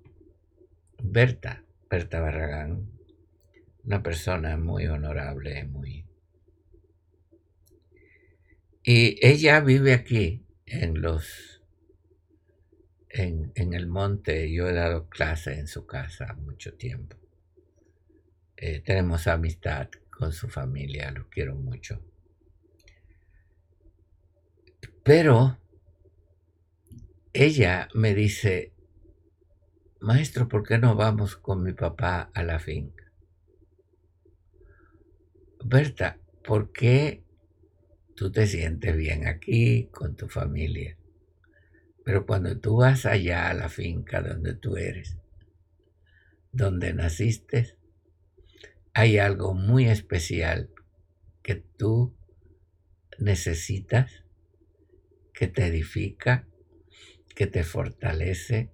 Berta, 1.01 1.63
Berta 1.89 2.19
Barragán, 2.19 2.91
una 3.83 4.01
persona 4.01 4.57
muy 4.57 4.87
honorable, 4.87 5.63
muy... 5.65 6.05
Y 8.83 9.25
ella 9.25 9.59
vive 9.59 9.93
aquí, 9.93 10.43
en 10.65 11.01
los... 11.01 11.61
En, 13.09 13.51
en 13.55 13.73
el 13.73 13.87
monte, 13.87 14.51
yo 14.51 14.69
he 14.69 14.73
dado 14.73 15.09
clase 15.09 15.59
en 15.59 15.67
su 15.67 15.85
casa 15.85 16.33
mucho 16.33 16.73
tiempo. 16.75 17.17
Eh, 18.55 18.79
tenemos 18.79 19.27
amistad 19.27 19.89
con 20.09 20.31
su 20.31 20.47
familia, 20.47 21.11
lo 21.11 21.29
quiero 21.29 21.55
mucho. 21.55 22.01
Pero 25.03 25.60
ella 27.33 27.87
me 27.93 28.13
dice, 28.13 28.73
maestro, 30.01 30.47
¿por 30.47 30.67
qué 30.67 30.77
no 30.77 30.95
vamos 30.95 31.37
con 31.37 31.63
mi 31.63 31.73
papá 31.73 32.29
a 32.33 32.43
la 32.43 32.59
finca? 32.59 33.11
Berta, 35.63 36.17
¿por 36.43 36.71
qué 36.73 37.23
tú 38.15 38.31
te 38.31 38.47
sientes 38.47 38.97
bien 38.97 39.27
aquí 39.27 39.87
con 39.91 40.15
tu 40.15 40.27
familia? 40.27 40.97
Pero 42.03 42.25
cuando 42.25 42.59
tú 42.59 42.77
vas 42.77 43.05
allá 43.05 43.49
a 43.49 43.53
la 43.53 43.69
finca 43.69 44.21
donde 44.21 44.55
tú 44.55 44.75
eres, 44.75 45.17
donde 46.51 46.93
naciste, 46.93 47.77
hay 48.93 49.19
algo 49.19 49.53
muy 49.53 49.87
especial 49.87 50.69
que 51.43 51.55
tú 51.55 52.13
necesitas, 53.19 54.23
que 55.33 55.47
te 55.47 55.67
edifica, 55.67 56.47
que 57.41 57.47
te 57.47 57.63
fortalece 57.63 58.69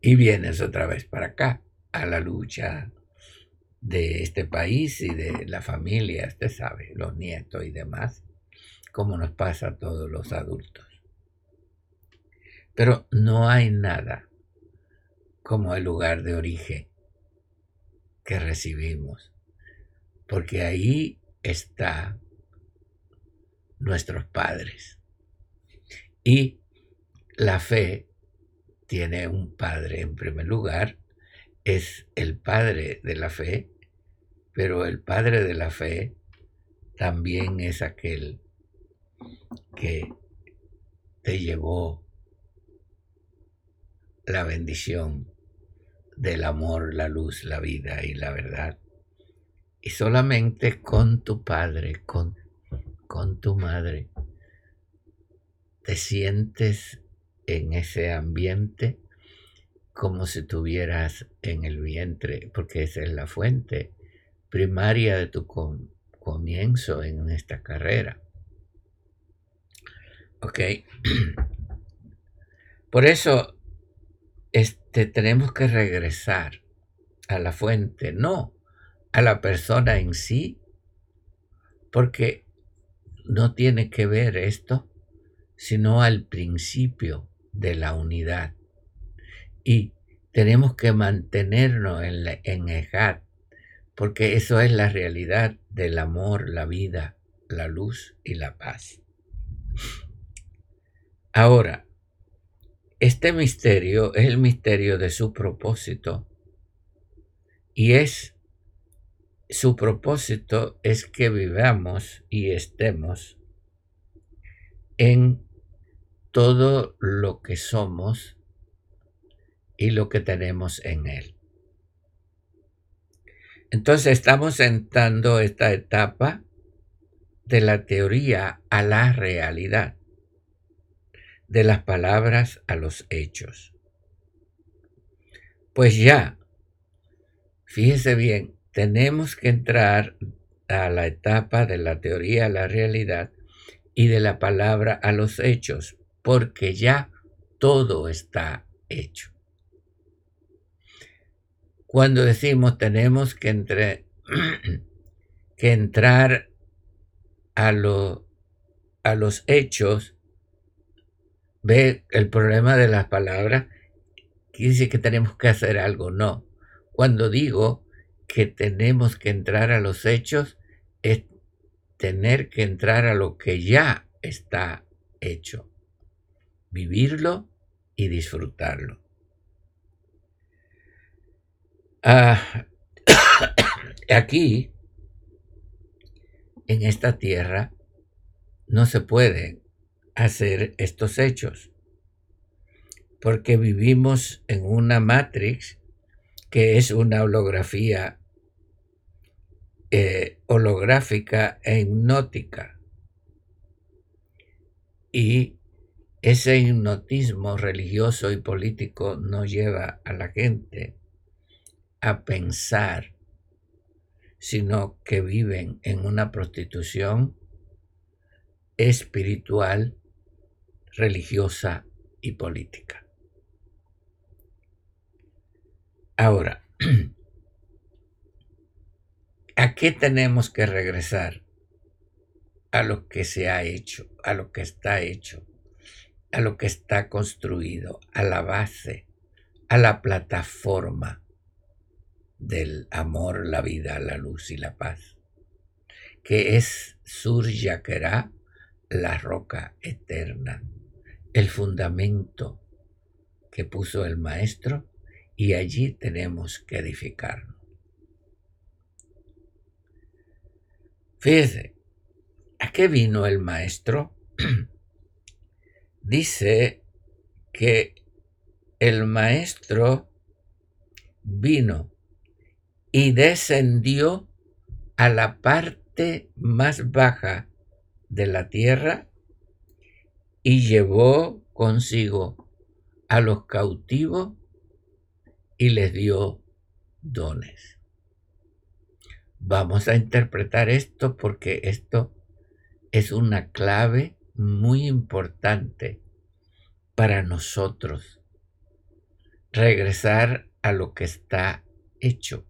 y 0.00 0.16
vienes 0.16 0.60
otra 0.60 0.88
vez 0.88 1.04
para 1.04 1.26
acá, 1.26 1.62
a 1.92 2.06
la 2.06 2.18
lucha, 2.18 2.90
de 3.80 4.24
este 4.24 4.44
país 4.44 5.00
y 5.00 5.14
de 5.14 5.46
la 5.46 5.62
familia, 5.62 6.26
usted 6.26 6.48
sabe, 6.48 6.90
los 6.96 7.14
nietos 7.14 7.64
y 7.64 7.70
demás, 7.70 8.24
como 8.90 9.16
nos 9.16 9.30
pasa 9.30 9.68
a 9.68 9.76
todos 9.76 10.10
los 10.10 10.32
adultos. 10.32 10.88
Pero 12.74 13.06
no 13.12 13.48
hay 13.48 13.70
nada 13.70 14.28
como 15.44 15.76
el 15.76 15.84
lugar 15.84 16.24
de 16.24 16.34
origen 16.34 16.88
que 18.24 18.40
recibimos, 18.40 19.32
porque 20.26 20.62
ahí 20.62 21.20
está 21.44 22.18
nuestros 23.78 24.24
padres. 24.24 24.98
Y 26.24 26.58
la 27.38 27.60
fe 27.60 28.08
tiene 28.88 29.28
un 29.28 29.54
padre 29.54 30.00
en 30.00 30.16
primer 30.16 30.44
lugar, 30.44 30.98
es 31.62 32.08
el 32.16 32.36
padre 32.36 33.00
de 33.04 33.14
la 33.14 33.30
fe, 33.30 33.70
pero 34.52 34.84
el 34.84 35.00
padre 35.00 35.44
de 35.44 35.54
la 35.54 35.70
fe 35.70 36.16
también 36.96 37.60
es 37.60 37.80
aquel 37.80 38.40
que 39.76 40.12
te 41.22 41.38
llevó 41.38 42.04
la 44.26 44.42
bendición 44.42 45.32
del 46.16 46.42
amor, 46.42 46.92
la 46.92 47.08
luz, 47.08 47.44
la 47.44 47.60
vida 47.60 48.04
y 48.04 48.14
la 48.14 48.32
verdad. 48.32 48.80
Y 49.80 49.90
solamente 49.90 50.82
con 50.82 51.22
tu 51.22 51.44
padre, 51.44 52.02
con, 52.04 52.36
con 53.06 53.38
tu 53.38 53.54
madre, 53.54 54.08
te 55.84 55.94
sientes 55.94 57.00
en 57.48 57.72
ese 57.72 58.12
ambiente 58.12 58.98
como 59.94 60.26
si 60.26 60.40
estuvieras 60.40 61.26
en 61.42 61.64
el 61.64 61.80
vientre, 61.80 62.50
porque 62.54 62.82
esa 62.82 63.02
es 63.02 63.10
la 63.10 63.26
fuente 63.26 63.94
primaria 64.50 65.16
de 65.16 65.26
tu 65.26 65.46
comienzo 65.46 67.02
en 67.02 67.30
esta 67.30 67.62
carrera. 67.62 68.20
Ok. 70.40 70.60
Por 72.90 73.06
eso 73.06 73.56
este, 74.52 75.06
tenemos 75.06 75.52
que 75.52 75.68
regresar 75.68 76.62
a 77.28 77.38
la 77.38 77.52
fuente, 77.52 78.12
no 78.12 78.54
a 79.10 79.22
la 79.22 79.40
persona 79.40 79.98
en 79.98 80.12
sí, 80.12 80.60
porque 81.90 82.44
no 83.24 83.54
tiene 83.54 83.88
que 83.90 84.06
ver 84.06 84.36
esto, 84.36 84.86
sino 85.56 86.02
al 86.02 86.24
principio 86.24 87.28
de 87.58 87.74
la 87.74 87.94
unidad. 87.94 88.54
Y 89.64 89.92
tenemos 90.32 90.76
que 90.76 90.92
mantenernos 90.92 92.02
en, 92.02 92.24
la, 92.24 92.38
en 92.44 92.66
porque 93.94 94.36
eso 94.36 94.60
es 94.60 94.70
la 94.72 94.88
realidad 94.88 95.56
del 95.70 95.98
amor, 95.98 96.48
la 96.48 96.64
vida, 96.64 97.16
la 97.48 97.66
luz 97.66 98.16
y 98.22 98.34
la 98.34 98.56
paz. 98.56 99.00
Ahora, 101.32 101.84
este 103.00 103.32
misterio 103.32 104.14
es 104.14 104.26
el 104.26 104.38
misterio 104.38 104.98
de 104.98 105.10
su 105.10 105.32
propósito 105.32 106.28
y 107.74 107.92
es 107.92 108.34
su 109.48 109.76
propósito 109.76 110.78
es 110.82 111.06
que 111.06 111.30
vivamos 111.30 112.24
y 112.28 112.50
estemos 112.50 113.38
en 114.96 115.47
todo 116.38 116.94
lo 117.00 117.42
que 117.42 117.56
somos 117.56 118.36
y 119.76 119.90
lo 119.90 120.08
que 120.08 120.20
tenemos 120.20 120.80
en 120.84 121.08
él. 121.08 121.34
Entonces 123.72 124.12
estamos 124.12 124.60
entrando 124.60 125.40
esta 125.40 125.72
etapa 125.72 126.44
de 127.44 127.60
la 127.60 127.86
teoría 127.86 128.60
a 128.70 128.84
la 128.84 129.12
realidad, 129.12 129.96
de 131.48 131.64
las 131.64 131.82
palabras 131.82 132.62
a 132.68 132.76
los 132.76 133.06
hechos. 133.10 133.74
Pues 135.72 135.96
ya, 135.96 136.38
fíjese 137.64 138.14
bien, 138.14 138.54
tenemos 138.70 139.34
que 139.34 139.48
entrar 139.48 140.14
a 140.68 140.88
la 140.88 141.08
etapa 141.08 141.66
de 141.66 141.78
la 141.78 142.00
teoría 142.00 142.46
a 142.46 142.48
la 142.48 142.68
realidad 142.68 143.32
y 143.92 144.06
de 144.06 144.20
la 144.20 144.38
palabra 144.38 144.92
a 145.02 145.10
los 145.10 145.40
hechos, 145.40 145.97
porque 146.22 146.74
ya 146.74 147.10
todo 147.58 148.08
está 148.08 148.66
hecho. 148.88 149.32
Cuando 151.86 152.24
decimos 152.24 152.78
tenemos 152.78 153.34
que, 153.34 153.48
entre, 153.48 154.04
que 155.56 155.72
entrar 155.72 156.50
a, 157.54 157.72
lo, 157.72 158.28
a 159.02 159.14
los 159.14 159.44
hechos, 159.46 160.14
ve 161.62 162.04
el 162.10 162.28
problema 162.28 162.76
de 162.76 162.88
las 162.88 163.06
palabras, 163.06 163.66
quiere 164.52 164.72
decir 164.72 164.88
que 164.88 164.98
tenemos 164.98 165.36
que 165.36 165.48
hacer 165.48 165.78
algo, 165.78 166.10
no. 166.10 166.46
Cuando 166.92 167.30
digo 167.30 167.84
que 168.26 168.46
tenemos 168.46 169.16
que 169.16 169.30
entrar 169.30 169.70
a 169.70 169.80
los 169.80 170.04
hechos, 170.04 170.58
es 171.02 171.24
tener 171.96 172.48
que 172.48 172.62
entrar 172.62 173.06
a 173.06 173.14
lo 173.14 173.38
que 173.38 173.62
ya 173.62 174.08
está 174.22 174.84
hecho, 175.20 175.67
vivirlo 176.70 177.48
y 177.96 178.08
disfrutarlo. 178.08 179.00
Ah, 182.02 182.66
aquí, 184.10 184.70
en 186.66 186.82
esta 186.82 187.18
tierra, 187.18 187.72
no 188.66 188.86
se 188.86 189.00
pueden 189.00 189.62
hacer 190.14 190.74
estos 190.78 191.18
hechos, 191.18 191.70
porque 193.20 193.56
vivimos 193.56 194.42
en 194.46 194.64
una 194.64 195.00
matrix 195.00 195.78
que 196.50 196.78
es 196.78 196.90
una 196.90 197.22
holografía 197.22 198.18
eh, 199.90 200.38
holográfica 200.46 201.58
e 201.62 201.80
hipnótica. 201.80 202.78
Y 205.10 205.57
ese 206.22 206.58
hipnotismo 206.58 207.56
religioso 207.56 208.32
y 208.32 208.38
político 208.38 209.16
no 209.16 209.44
lleva 209.44 210.00
a 210.04 210.12
la 210.12 210.30
gente 210.30 210.96
a 212.00 212.24
pensar, 212.24 213.14
sino 214.38 214.98
que 215.04 215.20
viven 215.20 215.78
en 215.82 216.04
una 216.04 216.32
prostitución 216.32 217.36
espiritual, 218.76 219.96
religiosa 220.92 221.84
y 222.20 222.32
política. 222.32 223.06
Ahora, 226.16 226.64
¿a 229.56 229.74
qué 229.74 229.92
tenemos 229.92 230.50
que 230.50 230.66
regresar? 230.66 231.44
A 232.72 232.82
lo 232.82 233.08
que 233.08 233.24
se 233.24 233.48
ha 233.48 233.62
hecho, 233.62 234.08
a 234.24 234.34
lo 234.34 234.50
que 234.50 234.60
está 234.60 235.00
hecho, 235.00 235.46
a 236.32 236.40
lo 236.40 236.56
que 236.56 236.66
está 236.66 237.08
construido, 237.08 238.00
a 238.12 238.22
la 238.22 238.42
base, 238.42 239.06
a 239.68 239.78
la 239.78 240.02
plataforma 240.02 241.22
del 242.38 242.86
amor, 242.90 243.46
la 243.46 243.62
vida, 243.62 243.98
la 243.98 244.16
luz 244.16 244.50
y 244.50 244.56
la 244.56 244.76
paz, 244.76 245.16
que 246.22 246.56
es 246.56 246.96
Sur 247.02 247.46
la 248.90 249.18
roca 249.18 249.74
eterna, 249.80 250.62
el 251.32 251.48
fundamento 251.48 252.60
que 253.50 253.64
puso 253.64 254.04
el 254.04 254.16
maestro 254.16 254.86
y 255.36 255.54
allí 255.54 255.92
tenemos 255.92 256.58
que 256.60 256.78
edificarnos. 256.78 257.56
Fíjese, 261.18 261.74
¿a 262.58 262.70
qué 262.72 262.88
vino 262.88 263.26
el 263.26 263.38
maestro? 263.40 264.14
Dice 266.02 266.82
que 267.52 267.94
el 268.78 269.04
maestro 269.06 270.08
vino 271.22 271.90
y 272.92 273.12
descendió 273.12 274.28
a 274.96 275.08
la 275.08 275.40
parte 275.40 276.30
más 276.36 276.90
baja 276.90 277.48
de 278.08 278.26
la 278.26 278.48
tierra 278.48 279.08
y 280.42 280.66
llevó 280.66 281.44
consigo 281.52 282.48
a 283.08 283.20
los 283.20 283.46
cautivos 283.46 284.32
y 285.56 285.70
les 285.70 285.92
dio 285.92 286.42
dones. 287.02 287.78
Vamos 289.40 289.88
a 289.88 289.96
interpretar 289.96 290.68
esto 290.68 291.16
porque 291.16 291.60
esto 291.64 292.14
es 292.92 293.12
una 293.12 293.50
clave 293.50 294.17
muy 294.38 294.86
importante 294.86 296.00
para 296.94 297.22
nosotros. 297.22 298.20
Regresar 299.52 300.48
a 300.62 300.72
lo 300.72 300.94
que 300.94 301.04
está 301.04 301.64
hecho 302.00 302.48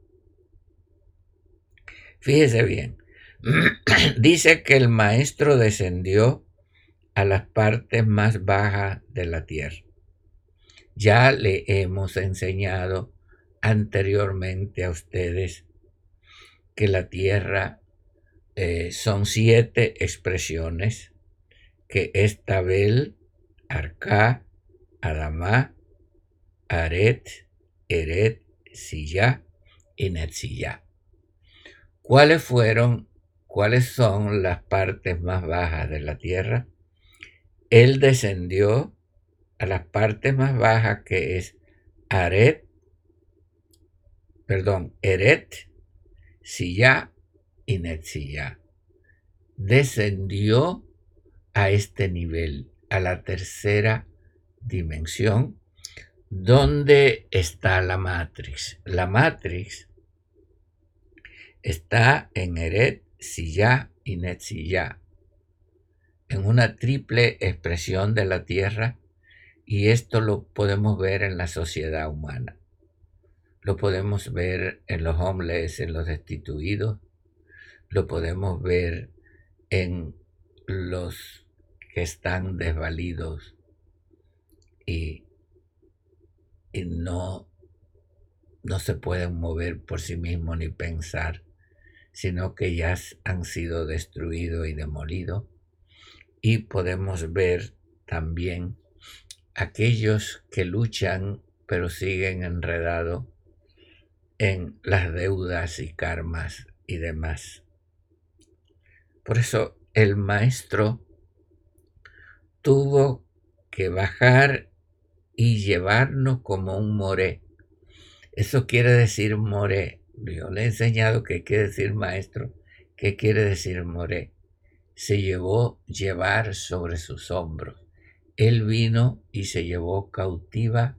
Fíjese 2.20 2.62
bien. 2.64 2.98
Dice 4.18 4.62
que 4.62 4.76
el 4.76 4.88
maestro 4.88 5.56
descendió 5.56 6.44
a 7.14 7.24
las 7.24 7.46
partes 7.46 8.06
más 8.06 8.44
bajas 8.44 9.02
de 9.08 9.26
la 9.26 9.46
tierra. 9.46 9.76
Ya 10.94 11.32
le 11.32 11.64
hemos 11.66 12.16
enseñado 12.16 13.14
anteriormente 13.60 14.84
a 14.84 14.90
ustedes 14.90 15.64
que 16.74 16.88
la 16.88 17.08
tierra 17.08 17.80
eh, 18.56 18.90
son 18.92 19.24
siete 19.24 20.04
expresiones 20.04 21.12
que 21.88 22.10
es 22.14 22.44
Tabel, 22.44 23.16
Arca, 23.68 24.44
Adamá, 25.00 25.74
Aret, 26.68 27.48
Eret, 27.88 28.42
Silla 28.72 29.42
y 29.96 30.10
Netzilla. 30.10 30.84
¿Cuáles 32.02 32.42
fueron, 32.42 33.08
cuáles 33.46 33.92
son 33.92 34.42
las 34.42 34.62
partes 34.62 35.20
más 35.20 35.46
bajas 35.46 35.88
de 35.88 36.00
la 36.00 36.18
tierra? 36.18 36.68
Él 37.70 38.00
descendió 38.00 38.94
a 39.58 39.66
las 39.66 39.86
partes 39.86 40.34
más 40.34 40.56
bajas 40.56 41.00
que 41.04 41.38
es 41.38 41.56
Aret, 42.08 42.66
perdón, 44.46 44.94
Eret, 45.02 45.70
Silla 46.42 47.12
y 47.66 47.78
Netzilla. 47.78 48.58
Descendió 49.56 50.87
a 51.54 51.70
este 51.70 52.08
nivel, 52.08 52.70
a 52.90 53.00
la 53.00 53.22
tercera 53.22 54.06
dimensión, 54.60 55.58
donde 56.30 57.26
está 57.30 57.80
la 57.80 57.96
matrix. 57.96 58.80
La 58.84 59.06
matrix 59.06 59.88
está 61.62 62.30
en 62.34 62.58
Eret, 62.58 63.02
Silla 63.18 63.90
y 64.04 64.16
Netzilla, 64.16 65.00
en 66.28 66.44
una 66.44 66.76
triple 66.76 67.38
expresión 67.40 68.14
de 68.14 68.24
la 68.24 68.44
Tierra, 68.44 68.98
y 69.64 69.88
esto 69.88 70.20
lo 70.20 70.44
podemos 70.44 70.98
ver 70.98 71.22
en 71.22 71.36
la 71.36 71.46
sociedad 71.46 72.08
humana. 72.10 72.56
Lo 73.60 73.76
podemos 73.76 74.32
ver 74.32 74.82
en 74.86 75.04
los 75.04 75.16
homeless, 75.18 75.80
en 75.80 75.92
los 75.92 76.06
destituidos, 76.06 77.00
lo 77.90 78.06
podemos 78.06 78.62
ver 78.62 79.10
en 79.70 80.14
los 80.68 81.46
que 81.94 82.02
están 82.02 82.58
desvalidos 82.58 83.56
y, 84.84 85.24
y 86.72 86.84
no, 86.84 87.48
no 88.62 88.78
se 88.78 88.94
pueden 88.94 89.34
mover 89.40 89.82
por 89.82 90.02
sí 90.02 90.18
mismos 90.18 90.58
ni 90.58 90.68
pensar, 90.68 91.42
sino 92.12 92.54
que 92.54 92.76
ya 92.76 92.94
han 93.24 93.44
sido 93.44 93.86
destruidos 93.86 94.68
y 94.68 94.74
demolidos. 94.74 95.46
Y 96.42 96.58
podemos 96.58 97.32
ver 97.32 97.74
también 98.06 98.76
aquellos 99.54 100.44
que 100.50 100.66
luchan 100.66 101.42
pero 101.66 101.88
siguen 101.88 102.44
enredados 102.44 103.24
en 104.36 104.78
las 104.82 105.12
deudas 105.14 105.78
y 105.78 105.94
karmas 105.94 106.66
y 106.86 106.98
demás. 106.98 107.62
Por 109.24 109.38
eso 109.38 109.77
el 110.02 110.14
maestro 110.14 111.04
tuvo 112.62 113.24
que 113.68 113.88
bajar 113.88 114.70
y 115.34 115.58
llevarnos 115.58 116.42
como 116.42 116.78
un 116.78 116.96
moré. 116.96 117.42
Eso 118.30 118.68
quiere 118.68 118.92
decir 118.92 119.36
moré. 119.36 120.00
Yo 120.14 120.50
le 120.50 120.62
he 120.62 120.64
enseñado 120.66 121.24
qué 121.24 121.42
quiere 121.42 121.64
decir 121.64 121.94
maestro, 121.94 122.54
qué 122.94 123.16
quiere 123.16 123.42
decir 123.42 123.82
moré. 123.82 124.30
Se 124.94 125.20
llevó 125.20 125.80
llevar 125.86 126.54
sobre 126.54 126.96
sus 126.96 127.32
hombros. 127.32 127.84
Él 128.36 128.66
vino 128.66 129.20
y 129.32 129.46
se 129.46 129.64
llevó 129.64 130.12
cautiva, 130.12 130.96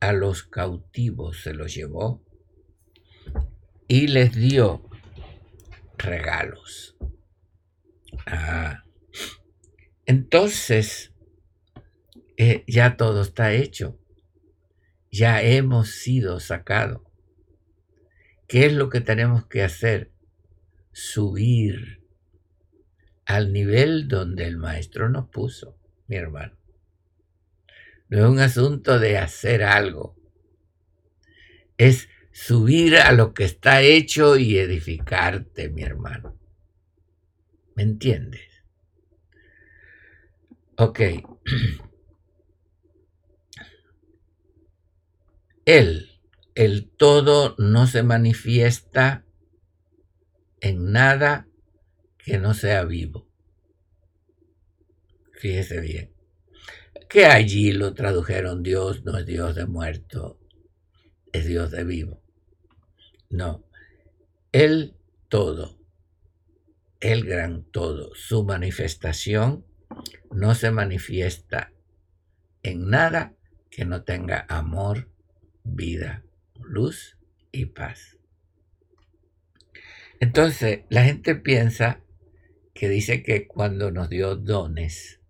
a 0.00 0.12
los 0.14 0.44
cautivos 0.44 1.42
se 1.42 1.52
los 1.52 1.74
llevó 1.74 2.22
y 3.86 4.06
les 4.06 4.34
dio 4.34 4.88
regalos. 5.98 6.96
Ah. 8.26 8.84
Entonces, 10.06 11.12
eh, 12.36 12.64
ya 12.66 12.96
todo 12.96 13.22
está 13.22 13.52
hecho. 13.52 13.98
Ya 15.10 15.42
hemos 15.42 15.90
sido 15.90 16.40
sacados. 16.40 17.02
¿Qué 18.46 18.66
es 18.66 18.72
lo 18.72 18.88
que 18.88 19.00
tenemos 19.00 19.46
que 19.46 19.62
hacer? 19.62 20.12
Subir 20.92 22.02
al 23.26 23.52
nivel 23.52 24.08
donde 24.08 24.46
el 24.46 24.56
maestro 24.56 25.10
nos 25.10 25.28
puso, 25.28 25.78
mi 26.06 26.16
hermano. 26.16 26.56
No 28.08 28.18
es 28.18 28.24
un 28.24 28.38
asunto 28.38 28.98
de 28.98 29.18
hacer 29.18 29.62
algo. 29.62 30.16
Es 31.76 32.08
subir 32.32 32.96
a 32.96 33.12
lo 33.12 33.34
que 33.34 33.44
está 33.44 33.82
hecho 33.82 34.38
y 34.38 34.58
edificarte, 34.58 35.68
mi 35.68 35.82
hermano. 35.82 36.37
¿Me 37.78 37.84
entiendes? 37.84 38.64
Ok. 40.78 40.98
Él, 45.64 46.10
el 46.56 46.90
todo, 46.90 47.54
no 47.56 47.86
se 47.86 48.02
manifiesta 48.02 49.24
en 50.60 50.90
nada 50.90 51.46
que 52.18 52.38
no 52.38 52.52
sea 52.52 52.82
vivo. 52.82 53.28
Fíjese 55.34 55.78
bien. 55.80 56.12
Que 57.08 57.26
allí 57.26 57.70
lo 57.70 57.94
tradujeron 57.94 58.64
Dios, 58.64 59.04
no 59.04 59.16
es 59.18 59.24
Dios 59.24 59.54
de 59.54 59.66
muerto, 59.66 60.40
es 61.30 61.46
Dios 61.46 61.70
de 61.70 61.84
vivo. 61.84 62.24
No, 63.30 63.64
el 64.50 64.96
todo, 65.28 65.77
el 67.00 67.24
gran 67.24 67.64
todo, 67.64 68.14
su 68.14 68.44
manifestación 68.44 69.64
no 70.30 70.54
se 70.54 70.70
manifiesta 70.70 71.72
en 72.62 72.90
nada 72.90 73.34
que 73.70 73.84
no 73.84 74.02
tenga 74.02 74.46
amor, 74.48 75.08
vida, 75.62 76.24
luz 76.60 77.18
y 77.52 77.66
paz. 77.66 78.18
Entonces, 80.20 80.80
la 80.88 81.04
gente 81.04 81.36
piensa 81.36 82.02
que 82.74 82.88
dice 82.88 83.22
que 83.22 83.46
cuando 83.46 83.90
nos 83.90 84.08
dio 84.08 84.34
dones, 84.34 85.20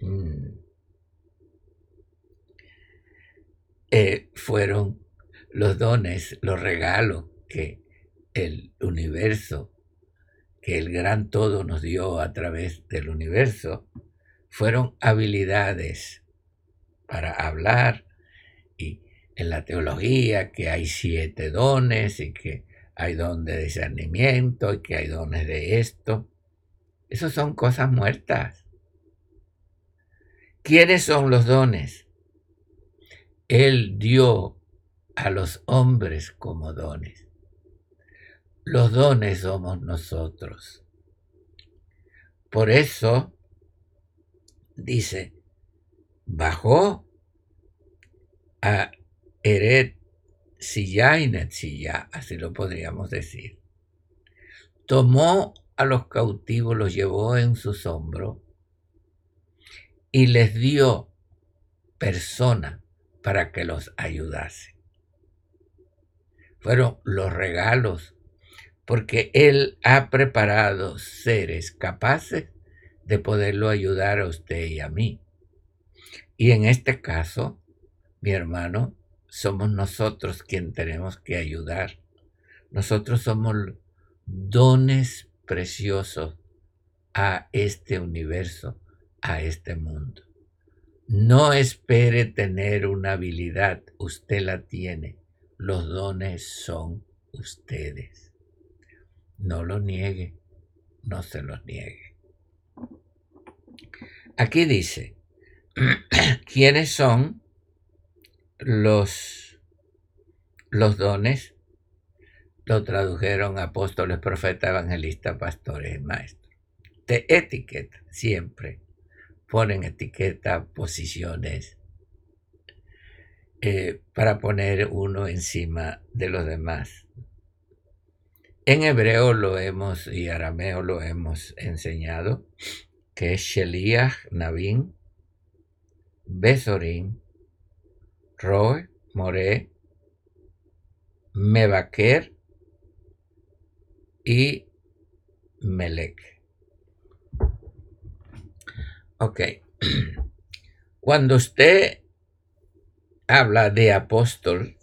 mm, 0.00 0.46
eh, 3.90 4.30
fueron 4.34 5.04
los 5.50 5.78
dones, 5.78 6.38
los 6.42 6.60
regalos 6.60 7.26
que 7.48 7.82
el 8.34 8.72
universo, 8.80 9.73
que 10.64 10.78
el 10.78 10.90
gran 10.90 11.28
todo 11.28 11.62
nos 11.62 11.82
dio 11.82 12.20
a 12.20 12.32
través 12.32 12.88
del 12.88 13.10
universo, 13.10 13.86
fueron 14.48 14.96
habilidades 14.98 16.22
para 17.06 17.32
hablar 17.32 18.06
y 18.78 19.02
en 19.36 19.50
la 19.50 19.66
teología 19.66 20.52
que 20.52 20.70
hay 20.70 20.86
siete 20.86 21.50
dones 21.50 22.18
y 22.18 22.32
que 22.32 22.64
hay 22.94 23.14
don 23.14 23.44
de 23.44 23.62
discernimiento 23.62 24.72
y 24.72 24.80
que 24.80 24.96
hay 24.96 25.08
dones 25.08 25.46
de 25.46 25.80
esto. 25.80 26.30
Esas 27.10 27.34
son 27.34 27.54
cosas 27.54 27.92
muertas. 27.92 28.64
¿Quiénes 30.62 31.04
son 31.04 31.28
los 31.28 31.44
dones? 31.44 32.06
Él 33.48 33.98
dio 33.98 34.58
a 35.14 35.28
los 35.28 35.62
hombres 35.66 36.30
como 36.30 36.72
dones. 36.72 37.23
Los 38.64 38.92
dones 38.92 39.40
somos 39.40 39.80
nosotros. 39.80 40.84
Por 42.50 42.70
eso, 42.70 43.36
dice, 44.76 45.34
bajó 46.24 47.06
a 48.62 48.90
Eret 49.42 49.98
Silla 50.58 51.18
y 51.18 51.30
así 52.12 52.36
lo 52.36 52.52
podríamos 52.52 53.10
decir. 53.10 53.60
Tomó 54.86 55.54
a 55.76 55.84
los 55.84 56.08
cautivos, 56.08 56.76
los 56.76 56.94
llevó 56.94 57.36
en 57.36 57.56
sus 57.56 57.84
hombros 57.84 58.38
y 60.10 60.28
les 60.28 60.54
dio 60.54 61.12
persona 61.98 62.82
para 63.22 63.52
que 63.52 63.64
los 63.64 63.92
ayudase 63.96 64.74
fueron 66.64 66.98
los 67.04 67.30
regalos, 67.30 68.13
porque 68.86 69.30
Él 69.34 69.78
ha 69.82 70.10
preparado 70.10 70.98
seres 70.98 71.72
capaces 71.72 72.48
de 73.04 73.18
poderlo 73.18 73.68
ayudar 73.68 74.20
a 74.20 74.26
usted 74.26 74.66
y 74.66 74.80
a 74.80 74.88
mí. 74.88 75.20
Y 76.36 76.50
en 76.50 76.64
este 76.64 77.00
caso, 77.00 77.60
mi 78.20 78.32
hermano, 78.32 78.94
somos 79.28 79.70
nosotros 79.70 80.42
quien 80.42 80.72
tenemos 80.72 81.18
que 81.18 81.36
ayudar. 81.36 81.98
Nosotros 82.70 83.22
somos 83.22 83.56
dones 84.26 85.28
preciosos 85.46 86.36
a 87.12 87.48
este 87.52 88.00
universo, 88.00 88.78
a 89.20 89.42
este 89.42 89.76
mundo. 89.76 90.22
No 91.06 91.52
espere 91.52 92.24
tener 92.24 92.86
una 92.86 93.12
habilidad, 93.12 93.82
usted 93.98 94.40
la 94.40 94.62
tiene. 94.62 95.18
Los 95.58 95.86
dones 95.86 96.48
son 96.64 97.04
ustedes. 97.32 98.33
No 99.38 99.64
lo 99.64 99.80
niegue, 99.80 100.34
no 101.02 101.22
se 101.22 101.42
los 101.42 101.64
niegue. 101.64 102.16
Aquí 104.36 104.64
dice, 104.64 105.16
¿quiénes 106.52 106.90
son 106.90 107.42
los, 108.58 109.60
los 110.70 110.96
dones? 110.96 111.54
Lo 112.64 112.82
tradujeron 112.82 113.58
apóstoles, 113.58 114.18
profetas, 114.18 114.70
evangelistas, 114.70 115.36
pastores 115.36 115.96
y 115.96 115.98
maestros. 116.00 116.54
De 117.06 117.26
etiqueta, 117.28 118.02
siempre 118.10 118.80
ponen 119.54 119.84
etiqueta, 119.84 120.64
posiciones, 120.64 121.78
eh, 123.60 124.00
para 124.12 124.40
poner 124.40 124.88
uno 124.90 125.28
encima 125.28 126.02
de 126.12 126.28
los 126.28 126.44
demás. 126.44 127.06
En 128.66 128.82
hebreo 128.82 129.34
lo 129.34 129.58
hemos 129.58 130.06
y 130.06 130.30
arameo 130.30 130.82
lo 130.82 131.02
hemos 131.02 131.54
enseñado, 131.58 132.46
que 133.14 133.34
es 133.34 133.42
Sheliach, 133.42 134.14
Navin, 134.30 134.96
Besorim, 136.24 137.20
Roe, 138.38 138.88
More, 139.12 139.70
Mebaker 141.34 142.32
y 144.24 144.64
Melech. 145.60 146.42
Ok. 149.18 149.40
Cuando 151.00 151.36
usted 151.36 152.00
habla 153.26 153.68
de 153.68 153.92
apóstol, 153.92 154.78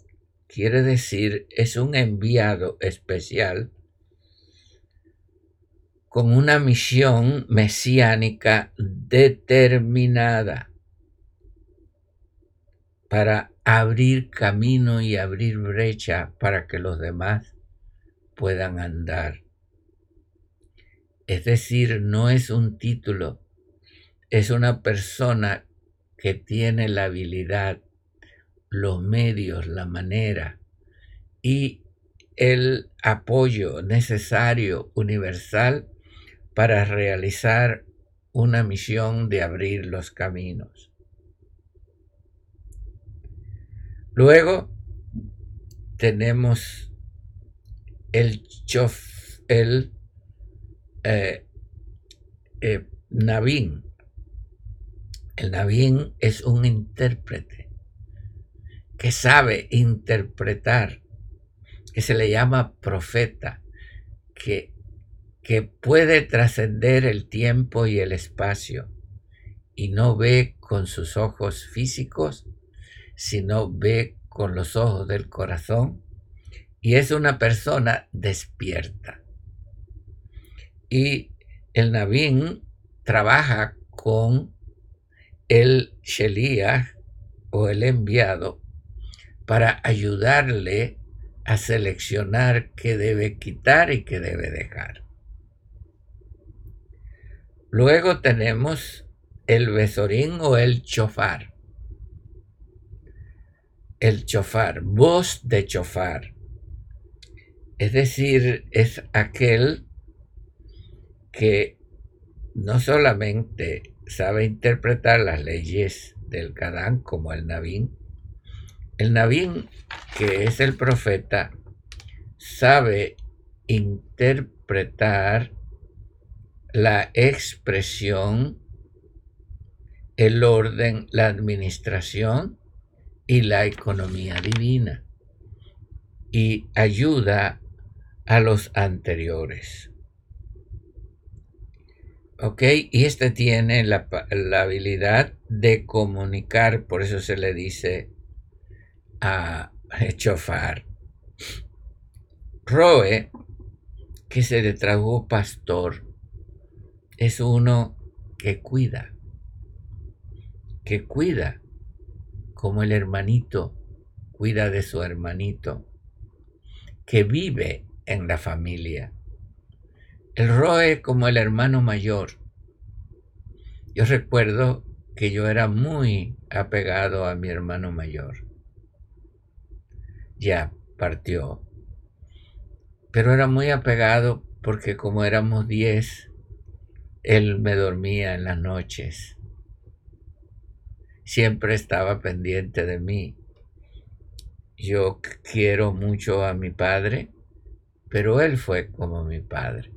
quiere 0.52 0.82
decir 0.82 1.46
es 1.50 1.76
un 1.76 1.94
enviado 1.94 2.76
especial 2.80 3.70
con 6.08 6.32
una 6.34 6.58
misión 6.58 7.46
mesiánica 7.48 8.74
determinada 8.76 10.70
para 13.08 13.50
abrir 13.64 14.28
camino 14.28 15.00
y 15.00 15.16
abrir 15.16 15.56
brecha 15.56 16.34
para 16.38 16.66
que 16.66 16.78
los 16.78 16.98
demás 16.98 17.56
puedan 18.34 18.78
andar. 18.78 19.44
Es 21.26 21.44
decir, 21.44 22.02
no 22.02 22.28
es 22.28 22.50
un 22.50 22.76
título, 22.76 23.40
es 24.28 24.50
una 24.50 24.82
persona 24.82 25.64
que 26.18 26.34
tiene 26.34 26.90
la 26.90 27.04
habilidad, 27.04 27.80
los 28.72 29.02
medios, 29.02 29.66
la 29.66 29.84
manera 29.84 30.58
y 31.42 31.82
el 32.36 32.90
apoyo 33.02 33.82
necesario, 33.82 34.90
universal, 34.94 35.88
para 36.54 36.86
realizar 36.86 37.84
una 38.32 38.62
misión 38.62 39.28
de 39.28 39.42
abrir 39.42 39.84
los 39.84 40.10
caminos. 40.10 40.90
Luego 44.14 44.70
tenemos 45.98 46.94
el 48.12 48.42
chof, 48.64 49.38
el 49.48 49.92
eh, 51.04 51.46
eh, 52.62 52.86
Navín, 53.10 53.84
el 55.36 55.50
Navín 55.50 56.14
es 56.20 56.42
un 56.42 56.64
intérprete 56.64 57.71
que 59.02 59.10
sabe 59.10 59.66
interpretar, 59.72 61.02
que 61.92 62.02
se 62.02 62.14
le 62.14 62.30
llama 62.30 62.76
profeta, 62.76 63.60
que, 64.32 64.72
que 65.42 65.62
puede 65.62 66.20
trascender 66.22 67.04
el 67.04 67.28
tiempo 67.28 67.88
y 67.88 67.98
el 67.98 68.12
espacio 68.12 68.92
y 69.74 69.88
no 69.88 70.16
ve 70.16 70.54
con 70.60 70.86
sus 70.86 71.16
ojos 71.16 71.66
físicos, 71.66 72.46
sino 73.16 73.72
ve 73.72 74.18
con 74.28 74.54
los 74.54 74.76
ojos 74.76 75.08
del 75.08 75.28
corazón 75.28 76.04
y 76.80 76.94
es 76.94 77.10
una 77.10 77.40
persona 77.40 78.08
despierta. 78.12 79.20
Y 80.88 81.32
el 81.72 81.90
Navín 81.90 82.62
trabaja 83.02 83.74
con 83.90 84.54
el 85.48 85.98
Sheliach 86.04 86.96
o 87.50 87.68
el 87.68 87.82
enviado 87.82 88.61
para 89.46 89.80
ayudarle 89.84 90.98
a 91.44 91.56
seleccionar 91.56 92.72
qué 92.74 92.96
debe 92.96 93.38
quitar 93.38 93.92
y 93.92 94.04
qué 94.04 94.20
debe 94.20 94.50
dejar. 94.50 95.02
Luego 97.70 98.20
tenemos 98.20 99.06
el 99.46 99.70
besorín 99.70 100.38
o 100.40 100.56
el 100.56 100.82
chofar. 100.82 101.54
El 103.98 104.24
chofar, 104.26 104.82
voz 104.82 105.48
de 105.48 105.64
chofar. 105.64 106.34
Es 107.78 107.92
decir, 107.92 108.66
es 108.70 109.02
aquel 109.12 109.86
que 111.32 111.78
no 112.54 112.78
solamente 112.78 113.94
sabe 114.06 114.44
interpretar 114.44 115.20
las 115.20 115.42
leyes 115.42 116.14
del 116.26 116.52
Kadán 116.52 117.00
como 117.00 117.32
el 117.32 117.46
Navín. 117.46 117.96
El 118.98 119.12
Navín, 119.12 119.68
que 120.16 120.44
es 120.44 120.60
el 120.60 120.76
profeta, 120.76 121.50
sabe 122.36 123.16
interpretar 123.66 125.52
la 126.72 127.10
expresión, 127.14 128.58
el 130.16 130.44
orden, 130.44 131.06
la 131.10 131.26
administración 131.26 132.58
y 133.26 133.42
la 133.42 133.66
economía 133.66 134.40
divina 134.40 135.04
y 136.30 136.66
ayuda 136.74 137.60
a 138.24 138.40
los 138.40 138.70
anteriores. 138.74 139.92
¿ok? 142.42 142.62
Y 142.90 143.04
este 143.04 143.30
tiene 143.30 143.84
la, 143.84 144.08
habilidad 144.60 145.34
de 145.48 145.86
comunicar, 145.86 146.84
por 146.84 147.02
eso 147.02 147.20
se 147.20 147.36
le 147.36 147.54
dice 147.54 148.10
a 149.22 149.72
chofar. 150.16 150.84
Roe, 152.66 153.30
que 154.28 154.42
se 154.42 154.62
le 154.62 154.74
trajo 154.74 155.26
pastor, 155.28 156.06
es 157.16 157.40
uno 157.40 157.96
que 158.38 158.60
cuida, 158.60 159.14
que 160.84 161.06
cuida, 161.06 161.62
como 162.54 162.82
el 162.82 162.92
hermanito 162.92 163.74
cuida 164.32 164.70
de 164.70 164.82
su 164.82 165.02
hermanito, 165.02 165.86
que 167.06 167.24
vive 167.24 167.86
en 168.06 168.26
la 168.26 168.38
familia 168.38 169.12
el 170.34 170.48
Roe 170.48 171.02
como 171.02 171.28
el 171.28 171.36
hermano 171.36 171.82
mayor. 171.82 172.38
Yo 173.94 174.06
recuerdo 174.06 174.82
que 175.14 175.30
yo 175.30 175.46
era 175.46 175.68
muy 175.68 176.38
apegado 176.50 177.26
a 177.26 177.34
mi 177.34 177.48
hermano 177.48 177.92
mayor. 177.92 178.46
Ya 180.42 180.72
partió. 180.98 181.62
Pero 183.12 183.32
era 183.32 183.46
muy 183.46 183.70
apegado 183.70 184.42
porque 184.60 184.96
como 184.96 185.24
éramos 185.24 185.68
diez, 185.68 186.32
él 187.22 187.60
me 187.60 187.76
dormía 187.76 188.34
en 188.34 188.42
las 188.42 188.58
noches. 188.58 189.38
Siempre 191.24 191.74
estaba 191.74 192.18
pendiente 192.18 192.86
de 192.86 192.98
mí. 192.98 193.36
Yo 194.76 195.20
quiero 195.44 195.92
mucho 195.92 196.44
a 196.44 196.54
mi 196.54 196.70
padre, 196.70 197.30
pero 198.08 198.40
él 198.40 198.56
fue 198.58 198.90
como 198.90 199.22
mi 199.22 199.42
padre. 199.42 199.92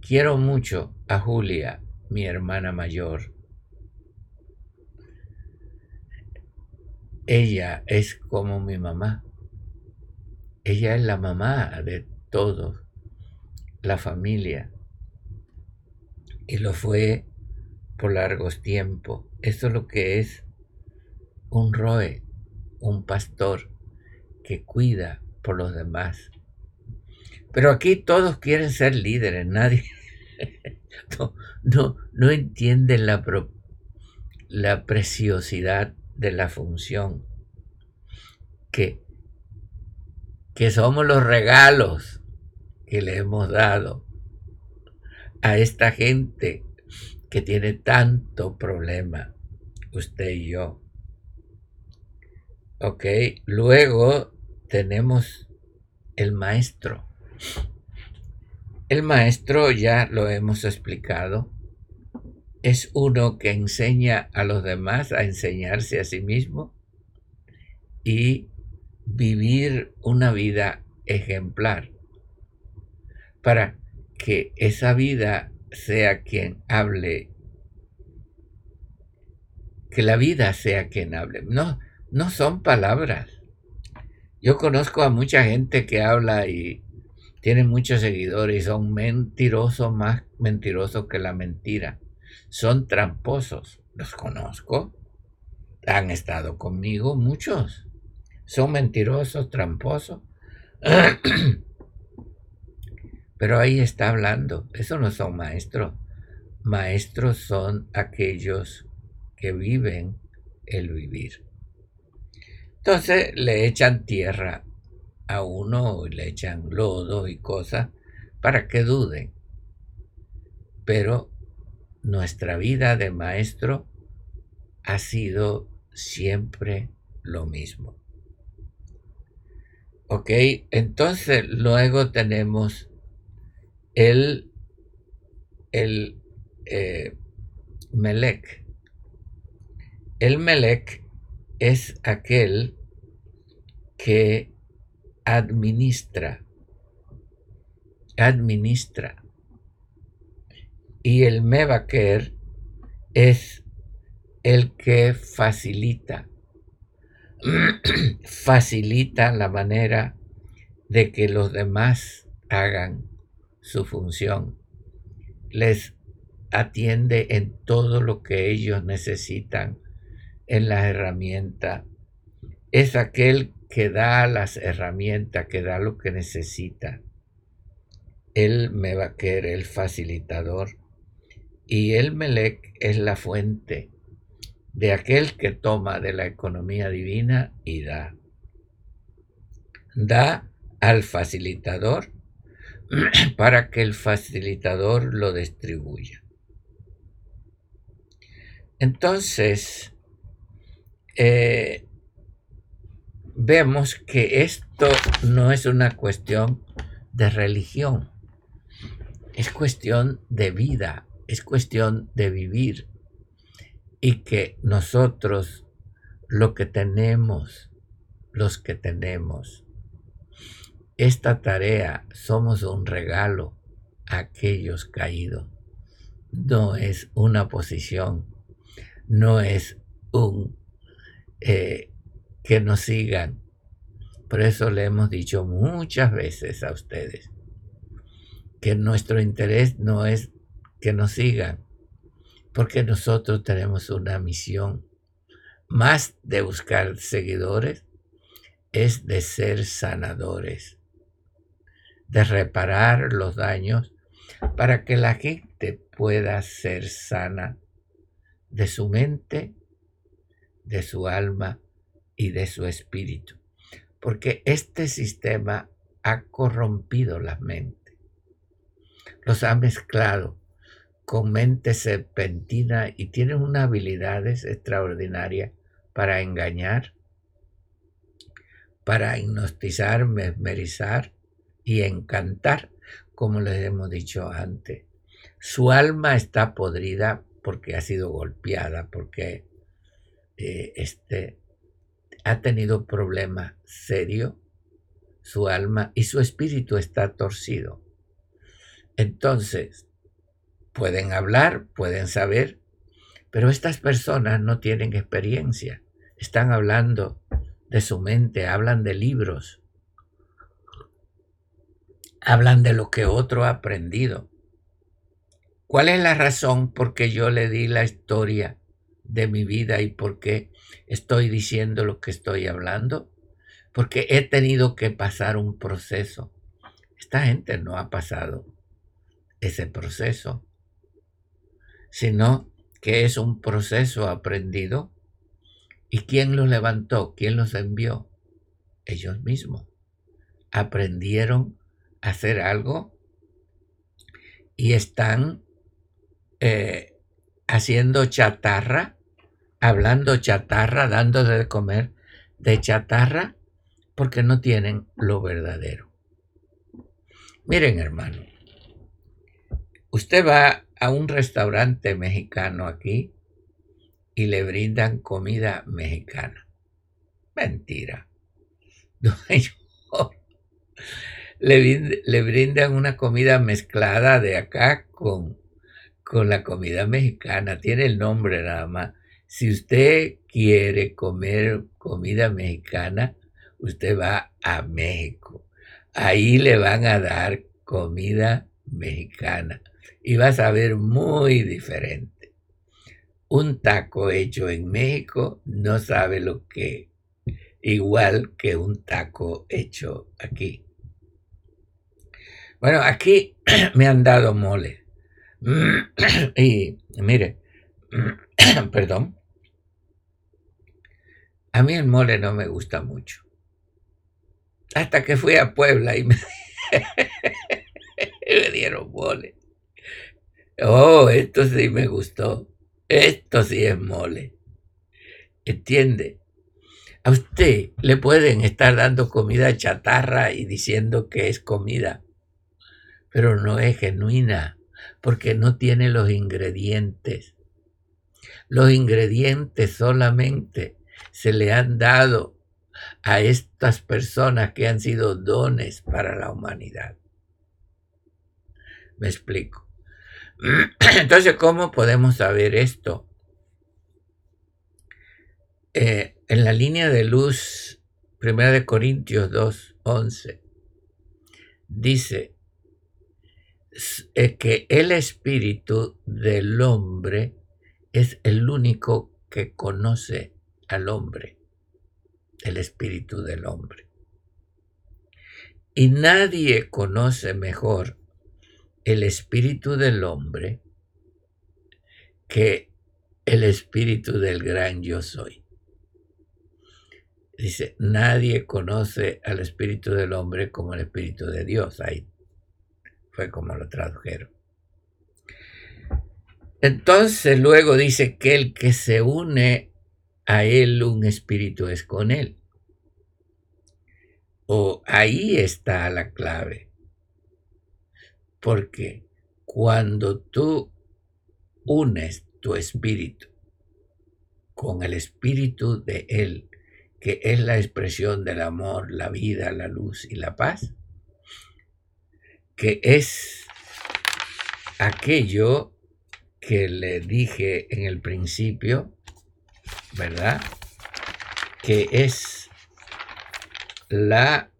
Quiero 0.00 0.36
mucho 0.36 0.94
a 1.08 1.18
Julia, 1.18 1.82
mi 2.08 2.24
hermana 2.24 2.70
mayor. 2.70 3.33
Ella 7.26 7.82
es 7.86 8.16
como 8.16 8.60
mi 8.60 8.76
mamá. 8.76 9.24
Ella 10.62 10.94
es 10.94 11.02
la 11.02 11.16
mamá 11.16 11.80
de 11.82 12.06
todos, 12.30 12.82
la 13.80 13.96
familia. 13.96 14.70
Y 16.46 16.58
lo 16.58 16.74
fue 16.74 17.24
por 17.96 18.12
largos 18.12 18.60
tiempos. 18.60 19.24
Eso 19.40 19.68
es 19.68 19.72
lo 19.72 19.86
que 19.86 20.18
es 20.18 20.44
un 21.48 21.72
roe, 21.72 22.22
un 22.80 23.06
pastor 23.06 23.70
que 24.42 24.62
cuida 24.62 25.22
por 25.42 25.56
los 25.56 25.74
demás. 25.74 26.30
Pero 27.54 27.70
aquí 27.70 27.96
todos 27.96 28.36
quieren 28.36 28.70
ser 28.70 28.94
líderes, 28.94 29.46
nadie 29.46 29.84
no, 31.18 31.34
no, 31.62 31.96
no 32.12 32.30
entienden 32.30 33.06
la, 33.06 33.24
la 34.48 34.84
preciosidad 34.84 35.94
de 36.16 36.32
la 36.32 36.48
función, 36.48 37.24
que, 38.70 39.02
que 40.54 40.70
somos 40.70 41.06
los 41.06 41.22
regalos 41.22 42.22
que 42.86 43.02
le 43.02 43.16
hemos 43.16 43.50
dado 43.50 44.06
a 45.42 45.58
esta 45.58 45.92
gente 45.92 46.64
que 47.30 47.42
tiene 47.42 47.72
tanto 47.72 48.56
problema, 48.56 49.34
usted 49.92 50.30
y 50.30 50.50
yo. 50.50 50.80
Ok, 52.78 53.04
luego 53.44 54.32
tenemos 54.68 55.48
el 56.16 56.32
maestro. 56.32 57.08
El 58.88 59.02
maestro, 59.02 59.70
ya 59.70 60.06
lo 60.06 60.28
hemos 60.28 60.64
explicado, 60.64 61.53
es 62.64 62.90
uno 62.94 63.36
que 63.36 63.50
enseña 63.50 64.30
a 64.32 64.42
los 64.42 64.64
demás 64.64 65.12
a 65.12 65.22
enseñarse 65.22 66.00
a 66.00 66.04
sí 66.04 66.22
mismo 66.22 66.74
y 68.02 68.48
vivir 69.04 69.92
una 70.00 70.32
vida 70.32 70.82
ejemplar 71.04 71.90
para 73.42 73.76
que 74.16 74.54
esa 74.56 74.94
vida 74.94 75.52
sea 75.72 76.22
quien 76.22 76.64
hable, 76.66 77.28
que 79.90 80.02
la 80.02 80.16
vida 80.16 80.50
sea 80.54 80.88
quien 80.88 81.14
hable. 81.14 81.42
No, 81.42 81.78
no 82.10 82.30
son 82.30 82.62
palabras. 82.62 83.28
Yo 84.40 84.56
conozco 84.56 85.02
a 85.02 85.10
mucha 85.10 85.44
gente 85.44 85.84
que 85.84 86.00
habla 86.00 86.46
y 86.46 86.82
tienen 87.42 87.68
muchos 87.68 88.00
seguidores 88.00 88.62
y 88.62 88.64
son 88.64 88.94
mentirosos, 88.94 89.92
más 89.92 90.22
mentirosos 90.38 91.08
que 91.08 91.18
la 91.18 91.34
mentira. 91.34 92.00
Son 92.54 92.86
tramposos. 92.86 93.80
Los 93.96 94.14
conozco. 94.14 94.94
Han 95.88 96.12
estado 96.12 96.56
conmigo 96.56 97.16
muchos. 97.16 97.88
Son 98.44 98.70
mentirosos, 98.70 99.50
tramposos. 99.50 100.22
Pero 103.38 103.58
ahí 103.58 103.80
está 103.80 104.10
hablando. 104.10 104.68
Eso 104.72 105.00
no 105.00 105.10
son 105.10 105.34
maestros. 105.34 105.94
Maestros 106.62 107.38
son 107.38 107.88
aquellos 107.92 108.86
que 109.34 109.50
viven 109.50 110.20
el 110.64 110.92
vivir. 110.92 111.44
Entonces 112.76 113.32
le 113.34 113.66
echan 113.66 114.06
tierra 114.06 114.62
a 115.26 115.42
uno 115.42 116.06
le 116.06 116.28
echan 116.28 116.68
lodo 116.70 117.26
y 117.26 117.38
cosas 117.38 117.88
para 118.40 118.68
que 118.68 118.84
duden. 118.84 119.34
Pero 120.84 121.33
nuestra 122.04 122.56
vida 122.56 122.96
de 122.96 123.10
maestro 123.10 123.88
ha 124.84 124.98
sido 124.98 125.68
siempre 125.92 126.90
lo 127.22 127.46
mismo. 127.46 127.98
Ok, 130.06 130.30
entonces 130.70 131.48
luego 131.48 132.12
tenemos 132.12 132.90
el, 133.94 134.52
el 135.72 136.20
eh, 136.66 137.16
Melec. 137.90 138.64
El 140.20 140.38
Melec 140.38 141.02
es 141.58 141.98
aquel 142.02 142.76
que 143.96 144.52
administra, 145.24 146.44
administra. 148.18 149.23
Y 151.06 151.24
el 151.24 151.42
Mevaker 151.42 152.32
es 153.12 153.62
el 154.42 154.74
que 154.74 155.12
facilita, 155.12 156.30
facilita 158.24 159.30
la 159.30 159.50
manera 159.50 160.16
de 160.88 161.12
que 161.12 161.28
los 161.28 161.52
demás 161.52 162.26
hagan 162.48 163.04
su 163.60 163.84
función. 163.84 164.58
Les 165.50 165.94
atiende 166.50 167.26
en 167.32 167.54
todo 167.66 168.00
lo 168.00 168.22
que 168.22 168.50
ellos 168.50 168.82
necesitan 168.82 169.78
en 170.46 170.70
la 170.70 170.88
herramienta. 170.88 171.84
Es 172.72 172.96
aquel 172.96 173.52
que 173.68 173.90
da 173.90 174.26
las 174.26 174.56
herramientas, 174.56 175.48
que 175.48 175.60
da 175.60 175.78
lo 175.78 175.98
que 175.98 176.12
necesita. 176.12 177.02
Él 178.32 178.70
me 178.70 178.94
el 179.18 179.64
facilitador. 179.66 180.82
Y 181.66 181.94
el 181.94 182.14
Melec 182.14 182.74
es 182.80 182.98
la 182.98 183.16
fuente 183.16 183.90
de 184.72 184.92
aquel 184.92 185.36
que 185.36 185.52
toma 185.52 186.00
de 186.00 186.12
la 186.12 186.26
economía 186.26 186.90
divina 186.90 187.52
y 187.64 187.82
da. 187.82 188.16
Da 189.94 190.50
al 190.80 191.02
facilitador 191.02 192.12
para 193.36 193.70
que 193.70 193.82
el 193.82 193.94
facilitador 193.94 195.14
lo 195.14 195.32
distribuya. 195.32 196.22
Entonces, 198.78 199.92
eh, 201.16 201.86
vemos 203.36 203.94
que 203.94 204.42
esto 204.42 204.88
no 205.22 205.52
es 205.52 205.64
una 205.66 205.92
cuestión 205.92 206.64
de 207.12 207.30
religión, 207.30 208.10
es 209.34 209.50
cuestión 209.50 210.20
de 210.28 210.50
vida, 210.50 211.06
es 211.26 211.42
cuestión 211.42 212.10
de 212.14 212.30
vivir 212.30 212.88
y 214.00 214.22
que 214.22 214.58
nosotros 214.62 215.66
lo 216.28 216.54
que 216.54 216.66
tenemos, 216.66 217.70
los 218.32 218.58
que 218.58 218.74
tenemos, 218.74 219.64
esta 220.96 221.42
tarea 221.42 222.06
somos 222.12 222.62
un 222.62 222.86
regalo 222.86 223.56
a 224.06 224.18
aquellos 224.18 224.84
caídos, 224.84 225.48
no 226.30 226.76
es 226.76 227.10
una 227.14 227.48
posición, 227.48 228.26
no 229.06 229.40
es 229.40 229.78
un... 230.12 230.56
Eh, 231.40 231.90
que 232.44 232.60
nos 232.60 232.80
sigan. 232.80 233.40
Por 234.28 234.42
eso 234.42 234.70
le 234.70 234.84
hemos 234.84 235.10
dicho 235.10 235.44
muchas 235.44 236.12
veces 236.12 236.62
a 236.62 236.72
ustedes 236.72 237.30
que 238.60 238.74
nuestro 238.76 239.20
interés 239.20 239.78
no 239.78 240.06
es 240.06 240.30
que 240.84 240.92
nos 240.92 241.12
sigan, 241.12 241.64
porque 242.52 242.84
nosotros 242.84 243.42
tenemos 243.42 243.88
una 243.88 244.18
misión 244.18 244.86
más 245.66 246.14
de 246.22 246.42
buscar 246.42 246.98
seguidores, 246.98 247.86
es 248.70 249.06
de 249.06 249.22
ser 249.22 249.64
sanadores, 249.64 250.76
de 252.08 252.24
reparar 252.24 253.14
los 253.14 253.34
daños 253.34 253.94
para 254.58 254.84
que 254.84 254.98
la 254.98 255.14
gente 255.14 255.72
pueda 255.72 256.42
ser 256.42 256.86
sana 256.90 257.56
de 258.50 258.66
su 258.66 258.90
mente, 258.90 259.54
de 260.64 260.82
su 260.82 261.08
alma 261.08 261.60
y 262.14 262.32
de 262.32 262.46
su 262.46 262.66
espíritu, 262.66 263.38
porque 264.00 264.42
este 264.44 264.88
sistema 264.88 265.70
ha 266.02 266.24
corrompido 266.24 267.20
la 267.20 267.36
mente, 267.36 267.96
los 269.24 269.44
ha 269.44 269.54
mezclado 269.54 270.43
con 271.04 271.32
mente 271.32 271.74
serpentina 271.74 272.92
y 272.96 273.06
tienen 273.06 273.42
unas 273.42 273.64
habilidades 273.64 274.44
extraordinarias 274.44 275.52
para 275.92 276.20
engañar, 276.20 276.94
para 278.84 279.18
hipnotizar, 279.18 280.06
mesmerizar 280.06 281.12
y 281.62 281.82
encantar, 281.82 282.70
como 283.14 283.40
les 283.40 283.64
hemos 283.64 283.90
dicho 283.90 284.28
antes. 284.30 284.84
Su 285.38 285.70
alma 285.70 286.16
está 286.16 286.54
podrida 286.54 287.22
porque 287.42 287.76
ha 287.76 287.80
sido 287.80 288.10
golpeada, 288.10 288.88
porque 288.90 289.46
eh, 290.36 290.72
este, 290.76 291.38
ha 292.24 292.40
tenido 292.40 292.86
problema 292.86 293.56
serio, 293.64 294.38
su 295.22 295.48
alma 295.48 295.92
y 295.94 296.04
su 296.04 296.20
espíritu 296.20 296.76
está 296.76 297.14
torcido. 297.14 297.82
Entonces, 298.96 299.86
pueden 300.74 301.14
hablar, 301.14 301.64
pueden 301.74 302.06
saber, 302.08 302.60
pero 303.30 303.48
estas 303.48 303.78
personas 303.78 304.40
no 304.40 304.60
tienen 304.60 304.92
experiencia. 304.94 305.80
Están 306.18 306.52
hablando 306.52 307.18
de 307.70 307.80
su 307.80 307.98
mente, 307.98 308.46
hablan 308.46 308.84
de 308.84 308.92
libros, 308.92 309.62
hablan 312.20 312.62
de 312.62 312.74
lo 312.74 312.90
que 312.90 313.06
otro 313.06 313.44
ha 313.44 313.48
aprendido. 313.48 314.28
¿Cuál 315.66 315.88
es 315.88 316.00
la 316.00 316.14
razón 316.14 316.72
por 316.72 316.92
qué 316.92 317.10
yo 317.10 317.30
le 317.30 317.48
di 317.48 317.68
la 317.68 317.84
historia 317.84 318.58
de 319.04 319.28
mi 319.28 319.44
vida 319.44 319.80
y 319.80 319.88
por 319.88 320.20
qué 320.20 320.50
estoy 320.86 321.30
diciendo 321.30 321.86
lo 321.86 322.00
que 322.00 322.10
estoy 322.10 322.46
hablando? 322.46 323.10
porque 323.74 324.06
he 324.08 324.22
tenido 324.22 324.76
que 324.76 324.92
pasar 324.92 325.36
un 325.36 325.58
proceso. 325.58 326.32
Esta 326.96 327.26
gente 327.26 327.58
no 327.58 327.76
ha 327.76 327.90
pasado 327.90 328.46
ese 329.40 329.66
proceso, 329.66 330.43
sino 331.94 332.50
que 332.80 333.04
es 333.04 333.18
un 333.18 333.40
proceso 333.40 334.08
aprendido. 334.08 334.90
¿Y 335.90 336.00
quién 336.00 336.34
los 336.34 336.48
levantó? 336.48 337.14
¿Quién 337.16 337.36
los 337.36 337.54
envió? 337.54 338.10
Ellos 338.84 339.22
mismos. 339.22 339.68
Aprendieron 340.50 341.56
a 342.00 342.10
hacer 342.10 342.40
algo 342.40 342.98
y 344.56 344.72
están 344.72 345.44
eh, 346.40 346.98
haciendo 347.46 348.06
chatarra, 348.06 348.96
hablando 349.60 350.16
chatarra, 350.16 350.88
dando 350.88 351.22
de 351.22 351.46
comer 351.46 351.92
de 352.40 352.60
chatarra, 352.60 353.36
porque 353.94 354.24
no 354.24 354.40
tienen 354.40 354.88
lo 354.96 355.22
verdadero. 355.22 355.92
Miren, 357.44 357.78
hermano, 357.78 358.26
usted 359.92 360.26
va 360.26 360.64
a 360.84 360.90
un 360.90 361.08
restaurante 361.08 361.94
mexicano 361.94 362.66
aquí 362.66 363.14
y 364.14 364.26
le 364.26 364.42
brindan 364.42 364.98
comida 364.98 365.64
mexicana. 365.66 366.46
Mentira. 367.34 368.06
le, 371.38 372.02
le 372.04 372.22
brindan 372.22 372.74
una 372.74 372.98
comida 372.98 373.38
mezclada 373.38 374.20
de 374.20 374.36
acá 374.36 374.86
con, 374.90 375.38
con 376.02 376.28
la 376.28 376.44
comida 376.44 376.86
mexicana. 376.86 377.60
Tiene 377.60 377.86
el 377.86 377.96
nombre 377.96 378.42
nada 378.42 378.66
más. 378.66 378.92
Si 379.26 379.50
usted 379.50 380.16
quiere 380.28 380.94
comer 380.94 381.64
comida 381.78 382.28
mexicana, 382.28 383.16
usted 383.58 383.98
va 383.98 384.32
a 384.42 384.60
México. 384.60 385.46
Ahí 385.94 386.36
le 386.36 386.58
van 386.58 386.84
a 386.84 387.00
dar 387.00 387.42
comida 387.64 388.46
mexicana 388.66 389.62
y 390.02 390.16
va 390.16 390.28
a 390.28 390.32
saber 390.32 390.76
muy 390.76 391.42
diferente. 391.42 392.34
Un 393.28 393.60
taco 393.60 394.10
hecho 394.10 394.48
en 394.48 394.68
México 394.70 395.42
no 395.44 395.78
sabe 395.78 396.20
lo 396.20 396.46
que 396.46 396.90
igual 397.62 398.34
que 398.36 398.56
un 398.56 398.84
taco 398.84 399.46
hecho 399.48 400.12
aquí. 400.18 400.64
Bueno, 402.60 402.80
aquí 402.80 403.36
me 403.74 403.86
han 403.86 404.04
dado 404.04 404.34
mole. 404.34 404.84
Y 406.36 406.78
mire, 406.96 407.38
perdón, 408.72 409.18
a 411.52 411.62
mí 411.62 411.74
el 411.74 411.86
mole 411.86 412.18
no 412.18 412.32
me 412.32 412.46
gusta 412.46 412.82
mucho. 412.82 413.22
Hasta 414.74 415.04
que 415.04 415.16
fui 415.16 415.36
a 415.36 415.54
Puebla 415.54 415.96
y 415.96 416.04
me, 416.04 416.16
dieron 418.52 418.90
mole. 418.90 419.36
Oh, 420.62 421.08
esto 421.08 421.44
sí 421.46 421.68
me 421.68 421.86
gustó. 421.86 422.48
Esto 422.88 423.42
sí 423.42 423.64
es 423.64 423.78
mole. 423.78 424.34
¿Entiende? 425.44 426.20
A 427.02 427.10
usted 427.10 427.70
le 427.82 427.96
pueden 427.96 428.40
estar 428.42 428.76
dando 428.76 429.08
comida 429.08 429.56
chatarra 429.56 430.32
y 430.32 430.46
diciendo 430.46 431.08
que 431.08 431.28
es 431.28 431.40
comida 431.40 432.04
pero 433.14 433.40
no 433.40 433.60
es 433.60 433.78
genuina 433.78 434.58
porque 435.00 435.36
no 435.36 435.56
tiene 435.56 435.88
los 435.88 436.10
ingredientes. 436.10 437.36
Los 438.48 438.72
ingredientes 438.72 439.76
solamente 439.76 440.76
se 441.12 441.32
le 441.32 441.52
han 441.52 441.78
dado 441.78 442.36
a 443.04 443.20
estas 443.20 443.80
personas 443.80 444.52
que 444.52 444.66
han 444.66 444.80
sido 444.80 445.14
dones 445.14 445.80
para 445.80 446.16
la 446.16 446.32
humanidad. 446.32 446.96
Me 448.98 449.06
explico. 449.06 449.63
Entonces, 451.00 451.36
¿cómo 451.36 451.70
podemos 451.70 452.16
saber 452.16 452.54
esto? 452.54 453.08
Eh, 455.72 456.16
en 456.28 456.44
la 456.44 456.52
línea 456.52 456.90
de 456.90 457.04
luz, 457.04 457.80
1 458.22 458.66
Corintios 458.66 459.30
2, 459.30 459.76
11, 459.84 460.42
dice, 461.68 462.34
es 463.70 464.36
que 464.36 464.66
el 464.68 464.92
espíritu 464.92 465.98
del 466.04 466.60
hombre 466.60 467.34
es 467.92 468.20
el 468.22 468.48
único 468.48 469.12
que 469.30 469.54
conoce 469.54 470.34
al 470.68 470.88
hombre, 470.90 471.38
el 472.42 472.58
espíritu 472.58 473.22
del 473.22 473.46
hombre. 473.46 473.88
Y 475.74 475.88
nadie 475.88 476.68
conoce 476.68 477.32
mejor 477.32 478.03
el 478.84 479.02
espíritu 479.02 479.76
del 479.76 480.04
hombre 480.04 480.60
que 482.28 482.70
el 483.24 483.44
espíritu 483.44 484.18
del 484.18 484.42
gran 484.42 484.82
yo 484.82 485.02
soy. 485.02 485.42
Dice, 487.36 487.74
nadie 487.78 488.46
conoce 488.46 489.20
al 489.24 489.40
espíritu 489.40 489.92
del 489.92 490.12
hombre 490.12 490.50
como 490.50 490.74
el 490.74 490.80
espíritu 490.80 491.26
de 491.26 491.44
Dios. 491.44 491.80
Hay 491.80 492.06
fue 493.14 493.30
como 493.30 493.54
lo 493.54 493.68
tradujeron. 493.68 494.30
Entonces 496.60 497.38
luego 497.38 497.76
dice 497.76 498.16
que 498.16 498.34
el 498.34 498.54
que 498.54 498.72
se 498.72 499.02
une 499.02 499.70
a 500.26 500.44
él 500.44 500.82
un 500.82 501.04
espíritu 501.04 501.68
es 501.68 501.84
con 501.84 502.10
él. 502.10 502.38
O 504.46 504.82
ahí 504.86 505.36
está 505.36 505.88
la 505.90 506.10
clave. 506.12 506.70
Porque 508.44 509.06
cuando 509.46 510.18
tú 510.20 510.70
unes 511.64 512.26
tu 512.40 512.56
espíritu 512.56 513.28
con 514.52 514.82
el 514.82 514.92
espíritu 514.92 515.82
de 515.82 516.04
Él, 516.10 516.50
que 517.00 517.20
es 517.22 517.40
la 517.40 517.56
expresión 517.56 518.22
del 518.22 518.42
amor, 518.42 518.92
la 518.92 519.08
vida, 519.08 519.50
la 519.50 519.66
luz 519.66 520.04
y 520.04 520.16
la 520.16 520.36
paz, 520.36 520.74
que 522.54 522.80
es 522.82 523.46
aquello 524.78 525.72
que 526.38 526.68
le 526.68 527.00
dije 527.00 527.74
en 527.74 527.86
el 527.86 528.02
principio, 528.02 528.94
¿verdad? 529.96 530.42
Que 531.62 531.88
es 531.92 532.50
la 533.88 534.50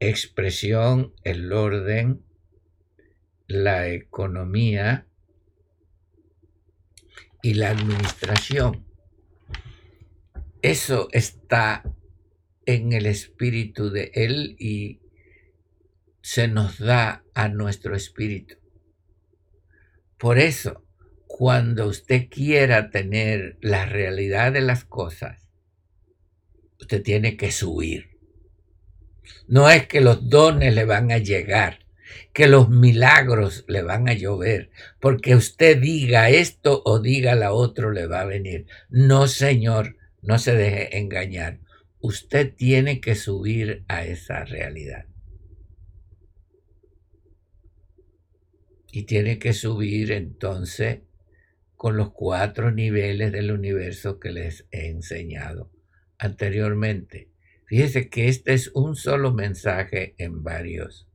expresión, 0.00 1.14
el 1.24 1.50
orden, 1.50 2.26
la 3.46 3.88
economía 3.88 5.06
y 7.42 7.54
la 7.54 7.70
administración. 7.70 8.86
Eso 10.62 11.08
está 11.12 11.82
en 12.66 12.92
el 12.92 13.06
espíritu 13.06 13.90
de 13.90 14.12
él 14.14 14.56
y 14.58 15.00
se 16.22 16.46
nos 16.46 16.78
da 16.78 17.24
a 17.34 17.48
nuestro 17.48 17.96
espíritu. 17.96 18.56
Por 20.18 20.38
eso, 20.38 20.86
cuando 21.26 21.88
usted 21.88 22.28
quiera 22.30 22.90
tener 22.90 23.58
la 23.60 23.86
realidad 23.86 24.52
de 24.52 24.60
las 24.60 24.84
cosas, 24.84 25.48
usted 26.78 27.02
tiene 27.02 27.36
que 27.36 27.50
subir. 27.50 28.18
No 29.48 29.68
es 29.68 29.88
que 29.88 30.00
los 30.00 30.28
dones 30.28 30.74
le 30.74 30.84
van 30.84 31.10
a 31.10 31.18
llegar, 31.18 31.81
que 32.32 32.46
los 32.46 32.68
milagros 32.68 33.64
le 33.68 33.82
van 33.82 34.08
a 34.08 34.14
llover, 34.14 34.70
porque 35.00 35.34
usted 35.34 35.78
diga 35.80 36.30
esto 36.30 36.82
o 36.84 37.00
diga 37.00 37.34
la 37.34 37.52
otro 37.52 37.90
le 37.90 38.06
va 38.06 38.22
a 38.22 38.26
venir. 38.26 38.66
No, 38.88 39.28
Señor, 39.28 39.96
no 40.22 40.38
se 40.38 40.54
deje 40.54 40.98
engañar. 40.98 41.60
Usted 42.00 42.54
tiene 42.54 43.00
que 43.00 43.14
subir 43.14 43.84
a 43.88 44.04
esa 44.04 44.44
realidad. 44.44 45.06
y 48.92 49.04
tiene 49.04 49.38
que 49.38 49.54
subir 49.54 50.12
entonces 50.12 51.00
con 51.74 51.96
los 51.96 52.12
cuatro 52.12 52.70
niveles 52.70 53.32
del 53.32 53.50
universo 53.50 54.20
que 54.20 54.30
les 54.30 54.68
he 54.70 54.88
enseñado 54.88 55.72
anteriormente. 56.18 57.30
Fíjese 57.66 58.10
que 58.10 58.28
este 58.28 58.52
es 58.52 58.70
un 58.74 58.94
solo 58.94 59.32
mensaje 59.32 60.14
en 60.18 60.44
varios, 60.44 61.08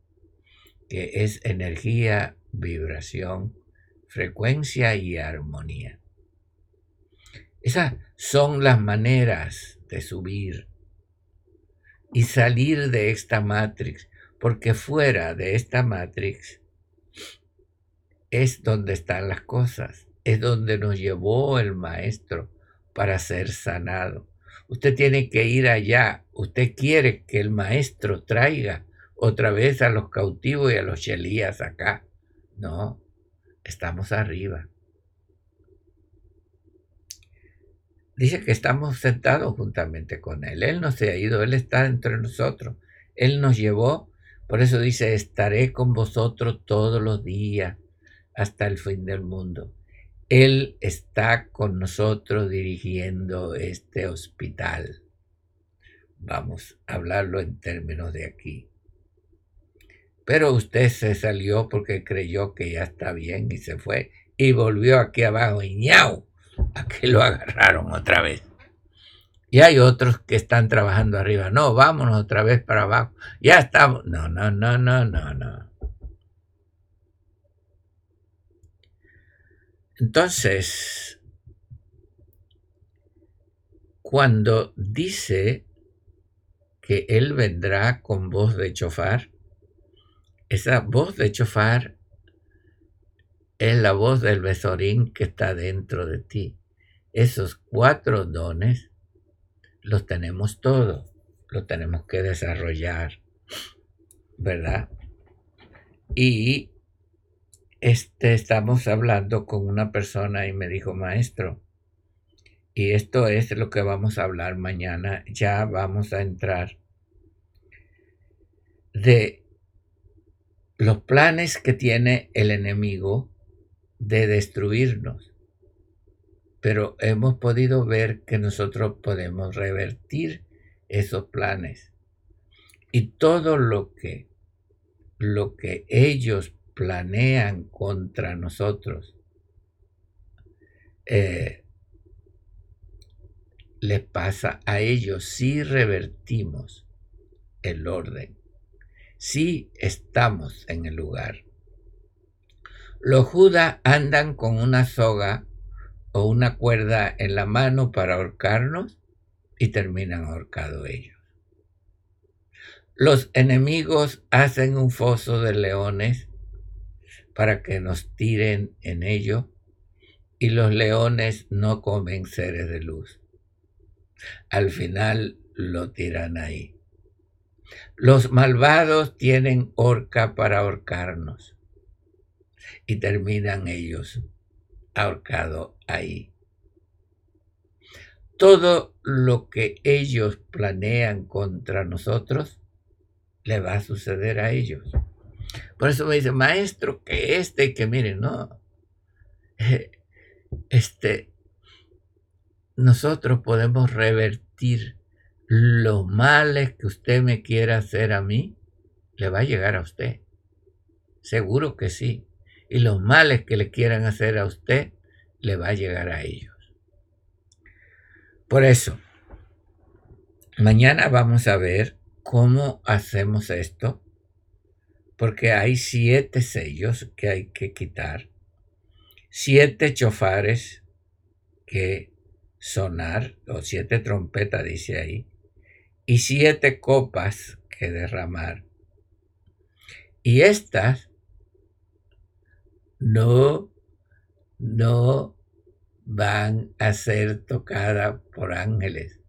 que 0.90 1.24
es 1.24 1.40
energía, 1.44 2.36
vibración, 2.52 3.56
frecuencia 4.08 4.96
y 4.96 5.18
armonía. 5.18 6.00
Esas 7.62 7.96
son 8.16 8.64
las 8.64 8.80
maneras 8.80 9.80
de 9.90 10.02
subir 10.02 10.68
y 12.14 12.24
salir 12.24 12.90
de 12.90 13.12
esta 13.12 13.42
matrix, 13.42 14.10
porque 14.40 14.74
fuera 14.74 15.34
de 15.36 15.56
esta 15.56 15.84
matrix 15.84 16.62
es 18.32 18.64
donde 18.64 18.94
están 18.94 19.30
las 19.30 19.42
cosas, 19.42 20.08
es 20.24 20.40
donde 20.40 20.78
nos 20.78 20.98
llevó 20.98 21.60
el 21.60 21.76
Maestro 21.76 22.50
para 22.94 23.20
ser 23.20 23.50
sanado. 23.50 24.28
Usted 24.68 24.96
tiene 24.96 25.30
que 25.30 25.46
ir 25.46 25.70
allá. 25.70 26.26
Usted 26.34 26.74
quiere 26.76 27.24
que 27.26 27.40
el 27.40 27.52
maestro 27.52 28.24
traiga 28.24 28.87
otra 29.18 29.52
vez 29.52 29.82
a 29.82 29.90
los 29.90 30.10
cautivos 30.10 30.72
y 30.72 30.78
a 30.78 30.84
los 30.84 31.02
chelías 31.02 31.60
acá. 31.62 32.06
No, 32.56 33.02
estamos 33.64 34.12
arriba. 34.12 34.70
Dice 38.16 38.44
que 38.44 38.52
estamos 38.52 39.00
sentados 39.00 39.56
juntamente 39.56 40.22
con 40.22 40.44
Él. 40.44 40.64
Él 40.64 40.82
no 40.82 40.92
se 40.92 41.12
ha 41.12 41.18
ido, 41.18 41.44
Él 41.44 41.54
está 41.54 41.86
entre 41.86 42.18
nosotros. 42.18 42.78
Él 43.16 43.42
nos 43.42 43.58
llevó, 43.58 44.12
por 44.48 44.62
eso 44.62 44.80
dice, 44.80 45.14
estaré 45.14 45.74
con 45.74 45.94
vosotros 45.94 46.62
todos 46.66 47.02
los 47.02 47.24
días 47.24 47.78
hasta 48.34 48.68
el 48.68 48.78
fin 48.78 49.06
del 49.06 49.22
mundo. 49.22 49.74
Él 50.30 50.78
está 50.82 51.50
con 51.50 51.80
nosotros 51.80 52.50
dirigiendo 52.50 53.56
este 53.56 54.08
hospital. 54.08 55.02
Vamos 56.20 56.80
a 56.88 56.96
hablarlo 56.96 57.40
en 57.40 57.60
términos 57.60 58.14
de 58.14 58.26
aquí. 58.26 58.70
Pero 60.28 60.52
usted 60.52 60.90
se 60.90 61.16
salió 61.16 61.70
porque 61.70 62.04
creyó 62.04 62.54
que 62.54 62.70
ya 62.70 62.84
está 62.84 63.14
bien 63.14 63.48
y 63.50 63.60
se 63.60 63.78
fue 63.78 64.12
y 64.36 64.52
volvió 64.52 65.00
aquí 65.00 65.24
abajo 65.24 65.64
y 65.64 65.78
ñau 65.78 66.28
a 66.76 66.86
que 66.86 67.08
lo 67.08 67.24
agarraron 67.24 67.94
otra 67.94 68.22
vez. 68.22 68.44
Y 69.50 69.62
hay 69.62 69.80
otros 69.80 70.20
que 70.20 70.36
están 70.36 70.68
trabajando 70.68 71.18
arriba. 71.18 71.50
No, 71.50 71.74
vámonos 71.74 72.20
otra 72.20 72.44
vez 72.44 72.62
para 72.62 72.82
abajo. 72.82 73.16
Ya 73.40 73.60
estamos. 73.60 74.04
No, 74.04 74.28
no, 74.28 74.52
no, 74.52 74.78
no, 74.78 75.06
no, 75.06 75.34
no. 75.34 75.72
Entonces, 79.98 81.22
cuando 84.02 84.74
dice 84.76 85.66
que 86.82 87.06
Él 87.08 87.32
vendrá 87.32 88.02
con 88.02 88.30
voz 88.30 88.58
de 88.58 88.74
chofar, 88.74 89.30
esa 90.50 90.80
voz 90.80 91.16
de 91.16 91.32
chofar 91.32 91.98
es 93.60 93.78
la 93.78 93.92
voz 93.92 94.22
del 94.22 94.42
besorín 94.42 95.12
que 95.12 95.26
está 95.26 95.56
dentro 95.56 96.06
de 96.06 96.20
ti. 96.20 96.58
Esos 97.12 97.56
cuatro 97.56 98.26
dones 98.26 98.92
los 99.82 100.06
tenemos 100.06 100.62
todos, 100.62 101.12
los 101.50 101.66
tenemos 101.66 102.06
que 102.06 102.22
desarrollar, 102.22 103.20
¿verdad? 104.38 104.90
Y 106.14 106.72
este, 107.82 108.34
estamos 108.34 108.88
hablando 108.88 109.46
con 109.46 109.68
una 109.68 109.92
persona 109.92 110.48
y 110.48 110.54
me 110.54 110.68
dijo, 110.68 110.94
maestro, 110.94 111.62
y 112.74 112.92
esto 112.92 113.28
es 113.28 113.50
lo 113.58 113.70
que 113.72 113.82
vamos 113.82 114.18
a 114.18 114.24
hablar 114.24 114.56
mañana, 114.58 115.24
ya 115.28 115.66
vamos 115.66 116.14
a 116.14 116.22
entrar 116.22 116.78
de 118.94 119.47
los 120.78 121.02
planes 121.04 121.58
que 121.58 121.74
tiene 121.74 122.30
el 122.34 122.52
enemigo 122.52 123.32
de 124.00 124.28
destruirnos. 124.28 125.34
Pero 126.62 126.96
hemos 127.00 127.36
podido 127.40 127.86
ver 127.86 128.22
que 128.22 128.38
nosotros 128.38 128.98
podemos 129.02 129.56
revertir 129.56 130.44
esos 130.88 131.26
planes. 131.26 131.92
Y 132.92 133.10
todo 133.10 133.58
lo 133.58 133.94
que, 133.94 134.28
lo 135.18 135.56
que 135.56 135.86
ellos 135.90 136.54
planean 136.74 137.64
contra 137.64 138.36
nosotros, 138.36 139.16
eh, 141.06 141.64
les 143.80 144.02
pasa 144.02 144.60
a 144.66 144.80
ellos 144.80 145.26
si 145.26 145.64
revertimos 145.64 146.86
el 147.62 147.88
orden, 147.88 148.37
si 149.18 149.72
estamos 149.76 150.66
en 150.68 150.86
el 150.86 150.96
lugar. 150.96 151.44
Los 153.00 153.26
judas 153.26 153.78
andan 153.84 154.34
con 154.36 154.58
una 154.58 154.86
soga 154.86 155.46
o 156.12 156.26
una 156.26 156.58
cuerda 156.58 157.14
en 157.18 157.36
la 157.36 157.46
mano 157.46 157.92
para 157.92 158.16
ahorcarnos 158.16 159.00
y 159.60 159.70
terminan 159.70 160.26
ahorcados 160.26 160.88
ellos. 160.90 161.18
Los 162.96 163.30
enemigos 163.34 164.24
hacen 164.32 164.76
un 164.78 164.90
foso 164.90 165.42
de 165.42 165.54
leones 165.54 166.30
para 167.36 167.62
que 167.62 167.80
nos 167.80 168.16
tiren 168.16 168.76
en 168.82 169.04
ello 169.04 169.52
y 170.40 170.50
los 170.50 170.74
leones 170.74 171.46
no 171.52 171.82
comen 171.82 172.26
seres 172.26 172.68
de 172.70 172.82
luz. 172.82 173.20
Al 174.50 174.72
final 174.72 175.38
lo 175.54 175.92
tiran 175.92 176.38
ahí. 176.38 176.77
Los 177.96 178.32
malvados 178.32 179.18
tienen 179.18 179.72
horca 179.76 180.36
para 180.36 180.60
ahorcarnos 180.60 181.56
y 182.86 182.98
terminan 182.98 183.68
ellos 183.68 184.22
ahorcados 184.94 185.72
ahí. 185.88 186.32
Todo 188.38 188.96
lo 189.04 189.50
que 189.50 189.76
ellos 189.84 190.38
planean 190.52 191.26
contra 191.26 191.86
nosotros 191.86 192.60
le 193.44 193.60
va 193.60 193.74
a 193.74 193.82
suceder 193.82 194.40
a 194.40 194.52
ellos. 194.52 194.92
Por 195.78 195.90
eso 195.90 196.06
me 196.06 196.16
dice, 196.16 196.32
maestro, 196.32 197.04
que 197.04 197.38
este 197.38 197.74
que 197.74 197.88
miren, 197.88 198.20
no. 198.20 198.60
Este, 200.70 201.30
nosotros 202.78 203.42
podemos 203.44 203.92
revertir 203.92 204.97
los 205.48 206.06
males 206.06 206.76
que 206.76 206.88
usted 206.88 207.22
me 207.22 207.42
quiera 207.42 207.78
hacer 207.78 208.12
a 208.12 208.22
mí, 208.22 208.58
le 209.16 209.30
va 209.30 209.40
a 209.40 209.44
llegar 209.44 209.76
a 209.76 209.82
usted. 209.82 210.22
Seguro 211.22 211.76
que 211.76 211.90
sí 211.90 212.28
y 212.70 212.80
los 212.80 213.02
males 213.02 213.46
que 213.46 213.58
le 213.58 213.72
quieran 213.72 214.04
hacer 214.06 214.38
a 214.38 214.46
usted, 214.46 214.92
le 215.40 215.56
va 215.56 215.70
a 215.70 215.74
llegar 215.74 216.10
a 216.10 216.24
ellos. 216.24 216.54
Por 218.48 218.64
eso, 218.64 219.00
mañana 220.58 221.08
vamos 221.10 221.48
a 221.48 221.58
ver 221.58 221.98
cómo 222.24 222.82
hacemos 222.86 223.50
esto, 223.50 224.04
porque 225.16 225.54
hay 225.54 225.78
siete 225.78 226.42
sellos 226.42 227.12
que 227.16 227.30
hay 227.30 227.48
que 227.48 227.74
quitar, 227.74 228.30
siete 229.30 229.94
chofares 229.94 230.84
que 231.66 232.14
sonar, 232.60 233.36
o 233.48 233.62
siete 233.62 234.00
trompetas 234.00 234.64
dice 234.64 235.00
ahí, 235.00 235.28
y 236.08 236.20
siete 236.20 236.80
copas 236.80 237.60
que 237.70 237.92
derramar. 237.92 238.64
Y 240.24 240.42
estas 240.42 241.12
no, 242.98 243.72
no 244.58 245.38
van 246.06 246.74
a 246.80 246.94
ser 246.94 247.46
tocadas 247.46 248.22
por 248.34 248.54
ángeles. 248.54 249.20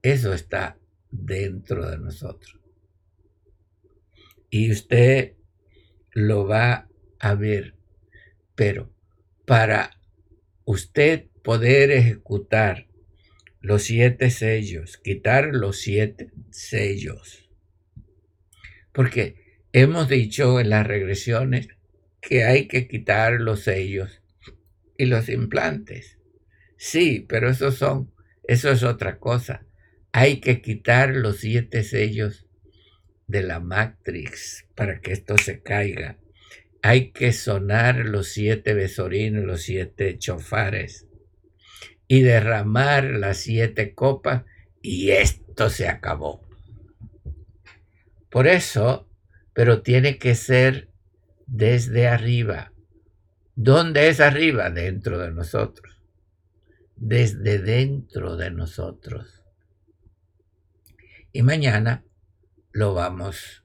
Eso 0.00 0.32
está 0.32 0.78
dentro 1.10 1.90
de 1.90 1.98
nosotros. 1.98 2.60
Y 4.50 4.70
usted 4.70 5.34
lo 6.12 6.46
va 6.46 6.88
a 7.18 7.34
ver. 7.34 7.74
Pero 8.54 8.94
para 9.44 9.90
usted 10.64 11.26
poder 11.42 11.90
ejecutar 11.90 12.87
los 13.68 13.82
siete 13.82 14.30
sellos, 14.30 14.96
quitar 14.96 15.54
los 15.54 15.76
siete 15.76 16.30
sellos, 16.50 17.50
porque 18.94 19.62
hemos 19.74 20.08
dicho 20.08 20.58
en 20.58 20.70
las 20.70 20.86
regresiones 20.86 21.68
que 22.22 22.44
hay 22.44 22.66
que 22.66 22.88
quitar 22.88 23.42
los 23.42 23.64
sellos 23.64 24.22
y 24.96 25.04
los 25.04 25.28
implantes. 25.28 26.16
Sí, 26.78 27.26
pero 27.28 27.50
eso 27.50 27.70
son, 27.70 28.10
eso 28.44 28.70
es 28.70 28.82
otra 28.82 29.18
cosa. 29.18 29.66
Hay 30.12 30.40
que 30.40 30.62
quitar 30.62 31.14
los 31.14 31.40
siete 31.40 31.84
sellos 31.84 32.46
de 33.26 33.42
la 33.42 33.60
Matrix 33.60 34.64
para 34.76 35.02
que 35.02 35.12
esto 35.12 35.36
se 35.36 35.60
caiga. 35.60 36.16
Hay 36.80 37.10
que 37.10 37.34
sonar 37.34 38.06
los 38.06 38.28
siete 38.28 38.72
besorinos, 38.72 39.44
los 39.44 39.60
siete 39.60 40.16
chofares 40.16 41.07
y 42.08 42.22
derramar 42.22 43.04
las 43.04 43.36
siete 43.36 43.94
copas 43.94 44.44
y 44.82 45.10
esto 45.10 45.68
se 45.68 45.88
acabó. 45.88 46.48
Por 48.30 48.46
eso, 48.46 49.08
pero 49.52 49.82
tiene 49.82 50.18
que 50.18 50.34
ser 50.34 50.90
desde 51.46 52.08
arriba. 52.08 52.72
¿Dónde 53.54 54.08
es 54.08 54.20
arriba? 54.20 54.70
Dentro 54.70 55.18
de 55.18 55.30
nosotros. 55.32 55.96
Desde 56.96 57.58
dentro 57.58 58.36
de 58.36 58.50
nosotros. 58.50 59.42
Y 61.32 61.42
mañana 61.42 62.04
lo 62.72 62.94
vamos 62.94 63.64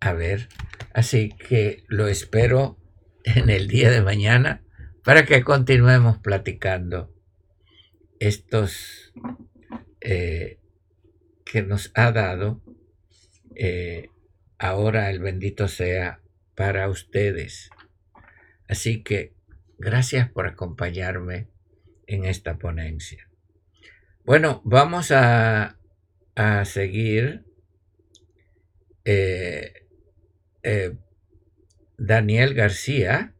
a 0.00 0.12
ver. 0.12 0.48
Así 0.92 1.30
que 1.30 1.84
lo 1.88 2.08
espero 2.08 2.78
en 3.24 3.50
el 3.50 3.68
día 3.68 3.90
de 3.90 4.02
mañana 4.02 4.64
para 5.04 5.24
que 5.24 5.42
continuemos 5.42 6.18
platicando 6.18 7.12
estos 8.20 9.12
eh, 10.00 10.58
que 11.44 11.62
nos 11.62 11.90
ha 11.94 12.12
dado, 12.12 12.62
eh, 13.56 14.10
ahora 14.58 15.10
el 15.10 15.18
bendito 15.18 15.66
sea 15.66 16.20
para 16.54 16.88
ustedes. 16.88 17.70
Así 18.68 19.02
que 19.02 19.34
gracias 19.78 20.30
por 20.30 20.46
acompañarme 20.46 21.48
en 22.06 22.24
esta 22.24 22.58
ponencia. 22.58 23.28
Bueno, 24.24 24.60
vamos 24.64 25.10
a, 25.10 25.78
a 26.36 26.64
seguir. 26.64 27.44
Eh, 29.04 29.74
Daniel 31.96 32.54
García, 32.54 33.34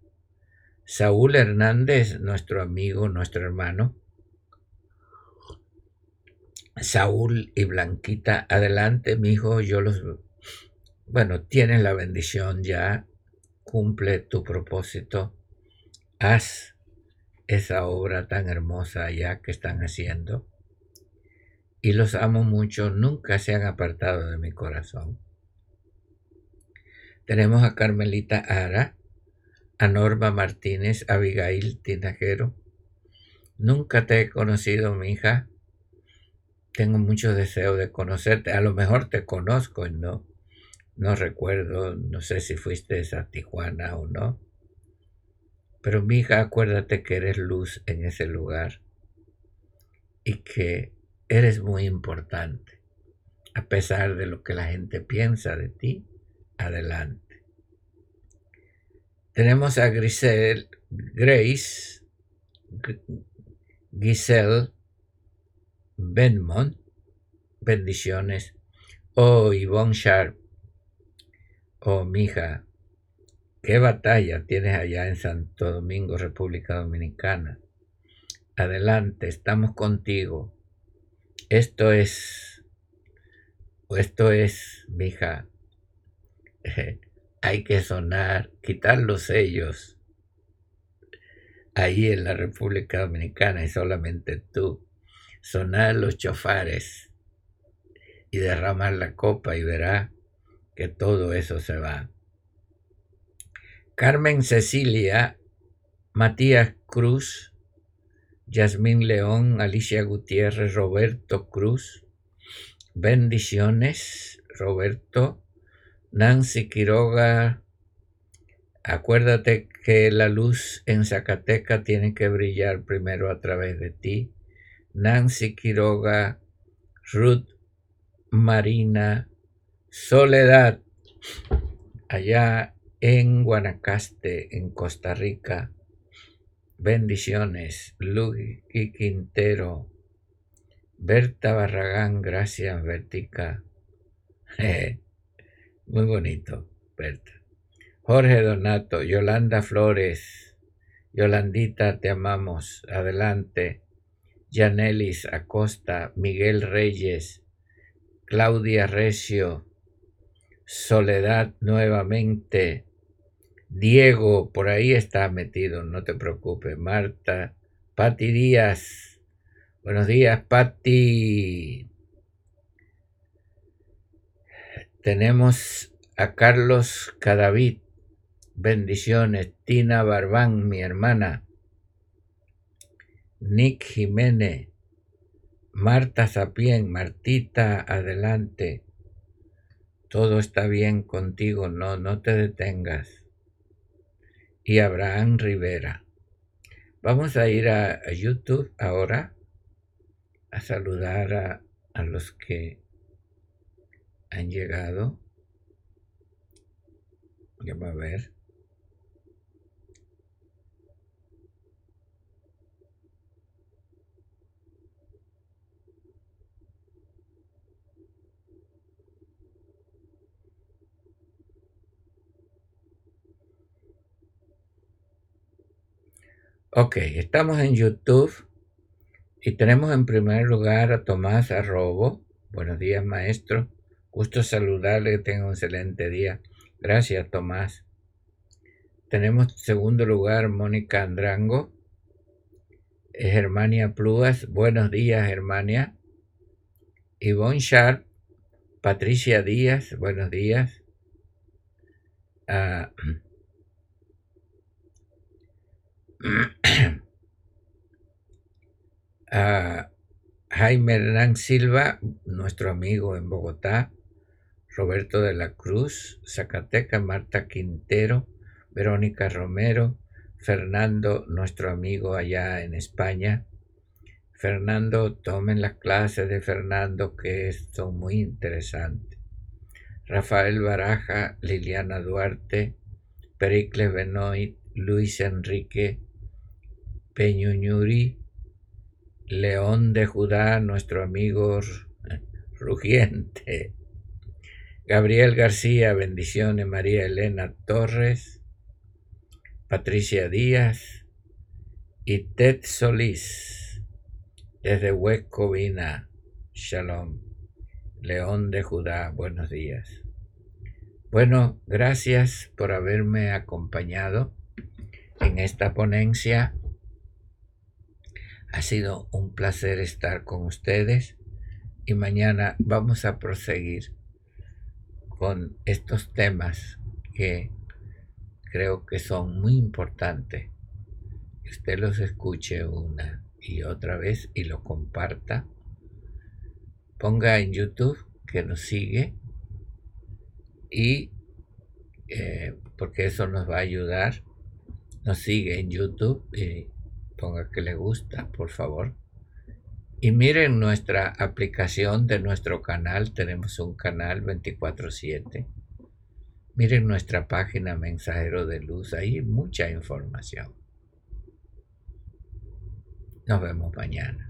Saúl 0.84 1.36
Hernández, 1.36 2.18
nuestro 2.18 2.62
amigo, 2.62 3.08
nuestro 3.08 3.44
hermano, 3.44 3.99
Saúl 6.80 7.52
y 7.54 7.64
Blanquita, 7.64 8.46
adelante, 8.48 9.16
mi 9.16 9.30
hijo, 9.30 9.60
yo 9.60 9.82
los... 9.82 10.02
Bueno, 11.06 11.42
tienes 11.42 11.82
la 11.82 11.92
bendición 11.92 12.62
ya, 12.62 13.06
cumple 13.64 14.20
tu 14.20 14.42
propósito, 14.42 15.36
haz 16.18 16.74
esa 17.48 17.84
obra 17.84 18.28
tan 18.28 18.48
hermosa 18.48 19.10
ya 19.10 19.40
que 19.40 19.50
están 19.50 19.80
haciendo. 19.80 20.46
Y 21.82 21.92
los 21.92 22.14
amo 22.14 22.44
mucho, 22.44 22.90
nunca 22.90 23.38
se 23.38 23.54
han 23.54 23.64
apartado 23.64 24.30
de 24.30 24.38
mi 24.38 24.50
corazón. 24.50 25.18
Tenemos 27.26 27.62
a 27.62 27.74
Carmelita 27.74 28.38
Ara, 28.38 28.96
a 29.78 29.88
Norma 29.88 30.30
Martínez, 30.30 31.04
Abigail 31.08 31.78
Tinajero. 31.82 32.54
Nunca 33.58 34.06
te 34.06 34.20
he 34.22 34.30
conocido, 34.30 34.94
mi 34.94 35.12
hija 35.12 35.49
tengo 36.80 36.96
mucho 36.96 37.34
deseo 37.34 37.76
de 37.76 37.92
conocerte. 37.92 38.52
A 38.52 38.62
lo 38.62 38.72
mejor 38.72 39.10
te 39.10 39.26
conozco 39.26 39.86
y 39.86 39.90
no, 39.90 40.26
no 40.96 41.14
recuerdo, 41.14 41.94
no 41.94 42.22
sé 42.22 42.40
si 42.40 42.56
fuiste 42.56 43.02
a 43.14 43.28
Tijuana 43.28 43.96
o 43.96 44.06
no. 44.06 44.40
Pero 45.82 46.00
mi 46.00 46.20
hija, 46.20 46.40
acuérdate 46.40 47.02
que 47.02 47.16
eres 47.16 47.36
luz 47.36 47.82
en 47.84 48.06
ese 48.06 48.24
lugar 48.24 48.80
y 50.24 50.36
que 50.36 50.94
eres 51.28 51.60
muy 51.60 51.84
importante. 51.84 52.80
A 53.54 53.66
pesar 53.66 54.16
de 54.16 54.24
lo 54.24 54.42
que 54.42 54.54
la 54.54 54.68
gente 54.68 55.02
piensa 55.02 55.56
de 55.56 55.68
ti, 55.68 56.06
adelante. 56.56 57.44
Tenemos 59.34 59.76
a 59.76 59.90
Grisel, 59.90 60.70
Grace, 60.88 62.00
Giselle 64.00 64.70
Benmont, 66.02 66.76
bendiciones. 67.60 68.54
Oh, 69.14 69.52
Yvonne 69.52 69.92
Sharp, 69.92 70.34
oh, 71.80 72.06
mija, 72.06 72.64
qué 73.62 73.78
batalla 73.78 74.46
tienes 74.46 74.76
allá 74.76 75.08
en 75.08 75.16
Santo 75.16 75.70
Domingo, 75.70 76.16
República 76.16 76.76
Dominicana. 76.76 77.58
Adelante, 78.56 79.28
estamos 79.28 79.74
contigo. 79.74 80.54
Esto 81.50 81.92
es, 81.92 82.64
esto 83.90 84.32
es, 84.32 84.86
mija, 84.88 85.48
hay 87.42 87.64
que 87.64 87.82
sonar, 87.82 88.50
quitar 88.62 88.98
los 88.98 89.24
sellos 89.24 89.98
ahí 91.74 92.06
en 92.06 92.24
la 92.24 92.32
República 92.34 93.00
Dominicana 93.00 93.62
y 93.64 93.68
solamente 93.68 94.42
tú 94.52 94.86
sonar 95.40 95.96
los 95.96 96.16
chofares 96.16 97.10
y 98.30 98.38
derramar 98.38 98.92
la 98.94 99.14
copa 99.14 99.56
y 99.56 99.62
verá 99.62 100.12
que 100.74 100.88
todo 100.88 101.32
eso 101.34 101.60
se 101.60 101.76
va. 101.76 102.10
Carmen 103.94 104.42
Cecilia, 104.42 105.36
Matías 106.12 106.74
Cruz, 106.86 107.52
Yasmín 108.46 109.06
León, 109.06 109.60
Alicia 109.60 110.02
Gutiérrez, 110.02 110.74
Roberto 110.74 111.50
Cruz, 111.50 112.06
bendiciones, 112.94 114.42
Roberto, 114.48 115.42
Nancy 116.12 116.68
Quiroga, 116.68 117.62
acuérdate 118.82 119.68
que 119.84 120.10
la 120.10 120.28
luz 120.28 120.82
en 120.86 121.04
Zacateca 121.04 121.84
tiene 121.84 122.14
que 122.14 122.28
brillar 122.28 122.82
primero 122.82 123.30
a 123.30 123.40
través 123.40 123.78
de 123.78 123.90
ti. 123.90 124.32
Nancy 124.94 125.54
Quiroga, 125.54 126.40
Ruth 127.12 127.48
Marina, 128.30 129.28
Soledad, 129.88 130.80
allá 132.08 132.74
en 133.00 133.44
Guanacaste, 133.44 134.56
en 134.56 134.70
Costa 134.70 135.14
Rica. 135.14 135.72
Bendiciones, 136.78 137.94
Luis 137.98 138.62
y 138.68 138.92
Quintero, 138.92 139.88
Berta 140.98 141.54
Barragán, 141.54 142.20
gracias, 142.20 142.82
Bertica. 142.82 143.62
Muy 145.86 146.04
bonito, 146.04 146.68
Berta. 146.96 147.32
Jorge 148.02 148.42
Donato, 148.42 149.02
Yolanda 149.02 149.62
Flores, 149.62 150.56
Yolandita, 151.12 152.00
te 152.00 152.10
amamos. 152.10 152.82
Adelante. 152.92 153.82
Yanelis 154.50 155.26
Acosta, 155.26 156.12
Miguel 156.16 156.62
Reyes, 156.62 157.42
Claudia 158.24 158.86
Recio, 158.86 159.64
Soledad 160.66 161.54
nuevamente, 161.60 162.84
Diego, 163.68 164.52
por 164.52 164.68
ahí 164.68 164.92
está 164.92 165.28
metido, 165.30 165.84
no 165.84 166.02
te 166.02 166.14
preocupes, 166.14 166.76
Marta, 166.76 167.54
Pati 167.94 168.32
Díaz, 168.32 169.20
buenos 169.84 170.08
días, 170.08 170.42
Pati. 170.42 171.88
Tenemos 175.02 175.94
a 176.16 176.34
Carlos 176.34 177.16
Cadavid, 177.20 177.78
bendiciones, 178.54 179.52
Tina 179.64 180.02
Barbán, 180.02 180.68
mi 180.68 180.80
hermana, 180.80 181.44
Nick 183.40 183.84
Jiménez, 183.84 184.68
Marta 185.72 186.26
Sapien, 186.26 186.92
Martita, 186.92 187.80
adelante. 187.80 188.84
Todo 190.10 190.38
está 190.38 190.66
bien 190.66 191.02
contigo, 191.02 191.70
no, 191.70 191.96
no 191.96 192.20
te 192.20 192.36
detengas. 192.36 193.24
Y 194.62 194.80
Abraham 194.80 195.38
Rivera. 195.38 196.04
Vamos 197.00 197.38
a 197.38 197.48
ir 197.48 197.70
a, 197.70 198.12
YouTube 198.12 198.74
ahora 198.78 199.34
a 200.50 200.60
saludar 200.60 201.32
a, 201.32 201.62
a 201.94 202.02
los 202.02 202.32
que 202.32 202.78
han 204.28 204.50
llegado. 204.50 205.18
Vamos 207.58 207.88
a 207.88 207.94
ver. 207.94 208.39
Ok, 226.72 226.98
estamos 226.98 227.58
en 227.58 227.74
YouTube 227.74 228.32
y 229.42 229.56
tenemos 229.56 229.92
en 229.92 230.06
primer 230.06 230.44
lugar 230.44 230.92
a 230.92 231.02
Tomás 231.02 231.50
Arrobo. 231.50 232.24
Buenos 232.52 232.78
días, 232.78 233.04
maestro. 233.04 233.68
Gusto 234.12 234.44
saludarle, 234.44 235.10
que 235.10 235.18
tenga 235.18 235.46
un 235.46 235.50
excelente 235.50 236.08
día. 236.10 236.40
Gracias, 236.78 237.28
Tomás. 237.28 237.84
Tenemos 239.08 239.52
en 239.52 239.58
segundo 239.58 240.06
lugar 240.06 240.48
Mónica 240.48 241.02
Andrango. 241.02 241.72
Germania 243.14 243.92
Pluas. 243.96 244.46
Buenos 244.46 244.92
días, 244.92 245.26
Germania. 245.26 245.96
Yvonne 247.18 247.58
Sharp. 247.58 248.06
Patricia 248.80 249.42
Díaz. 249.42 249.98
Buenos 249.98 250.30
días. 250.30 250.84
Ah, 252.46 252.92
a 259.30 259.90
Jaime 260.50 260.94
Hernán 260.94 261.36
Silva, 261.36 261.98
nuestro 262.26 262.70
amigo 262.70 263.16
en 263.16 263.30
Bogotá, 263.30 263.90
Roberto 264.68 265.22
de 265.22 265.32
la 265.34 265.54
Cruz, 265.54 266.20
Zacateca, 266.26 267.00
Marta 267.00 267.48
Quintero, 267.48 268.26
Verónica 268.70 269.28
Romero, 269.28 269.96
Fernando, 270.38 271.24
nuestro 271.28 271.70
amigo 271.70 272.14
allá 272.14 272.62
en 272.62 272.74
España, 272.74 273.46
Fernando, 274.32 275.14
tomen 275.14 275.60
las 275.60 275.74
clases 275.74 276.28
de 276.28 276.40
Fernando 276.40 277.16
que 277.16 277.52
son 277.52 277.98
muy 277.98 278.20
interesantes. 278.20 279.18
Rafael 280.06 280.60
Baraja, 280.60 281.38
Liliana 281.40 282.00
Duarte, 282.00 282.74
Pericles 283.38 283.92
Benoit, 283.92 284.56
Luis 284.74 285.20
Enrique 285.20 286.00
Peñuñuri, 287.14 288.18
León 289.26 289.92
de 289.92 290.06
Judá, 290.06 290.60
nuestro 290.60 291.02
amigo 291.02 291.60
rugiente, 292.58 293.74
Gabriel 294.86 295.34
García, 295.34 295.92
bendiciones, 295.94 296.66
María 296.66 297.06
Elena 297.06 297.54
Torres, 297.66 298.40
Patricia 299.68 300.28
Díaz 300.28 301.06
y 302.04 302.24
Ted 302.24 302.60
Solís, 302.64 303.82
desde 304.62 304.92
Huescovina, 304.92 306.10
Shalom, 306.52 307.20
León 308.02 308.50
de 308.50 308.62
Judá, 308.62 309.10
buenos 309.10 309.50
días. 309.50 310.02
Bueno, 311.10 311.60
gracias 311.66 312.50
por 312.56 312.72
haberme 312.72 313.32
acompañado 313.32 314.32
en 315.20 315.38
esta 315.38 315.74
ponencia. 315.74 316.54
Ha 318.52 318.62
sido 318.62 319.08
un 319.12 319.32
placer 319.32 319.78
estar 319.78 320.24
con 320.24 320.44
ustedes 320.44 321.16
y 321.86 321.94
mañana 321.94 322.56
vamos 322.58 323.04
a 323.04 323.18
proseguir 323.18 323.94
con 325.08 325.56
estos 325.66 326.12
temas 326.12 326.78
que 327.12 327.52
creo 328.50 328.84
que 328.86 328.98
son 328.98 329.40
muy 329.40 329.56
importantes. 329.56 330.50
Que 331.44 331.50
usted 331.50 331.78
los 331.78 332.00
escuche 332.00 332.64
una 332.64 333.24
y 333.40 333.62
otra 333.62 333.96
vez 333.96 334.30
y 334.34 334.44
lo 334.44 334.64
comparta. 334.64 335.46
Ponga 336.98 337.38
en 337.38 337.52
YouTube 337.52 338.04
que 338.26 338.42
nos 338.42 338.62
sigue 338.62 339.14
y 340.70 341.12
eh, 342.08 342.56
porque 342.76 343.06
eso 343.06 343.28
nos 343.28 343.48
va 343.48 343.58
a 343.58 343.60
ayudar. 343.60 344.24
Nos 345.04 345.18
sigue 345.18 345.60
en 345.60 345.70
YouTube 345.70 346.26
y 346.36 346.68
ponga 347.20 347.50
que 347.50 347.60
le 347.60 347.74
gusta, 347.74 348.28
por 348.28 348.48
favor. 348.48 348.94
Y 350.00 350.12
miren 350.12 350.58
nuestra 350.58 351.12
aplicación 351.18 352.06
de 352.06 352.18
nuestro 352.18 352.62
canal, 352.62 353.12
tenemos 353.12 353.58
un 353.58 353.74
canal 353.74 354.22
24/7. 354.22 355.46
Miren 356.54 356.86
nuestra 356.86 357.28
página 357.28 357.76
Mensajero 357.76 358.46
de 358.46 358.60
Luz, 358.60 358.94
ahí 358.94 359.20
mucha 359.20 359.70
información. 359.70 360.54
Nos 363.26 363.40
vemos 363.42 363.74
mañana. 363.76 364.29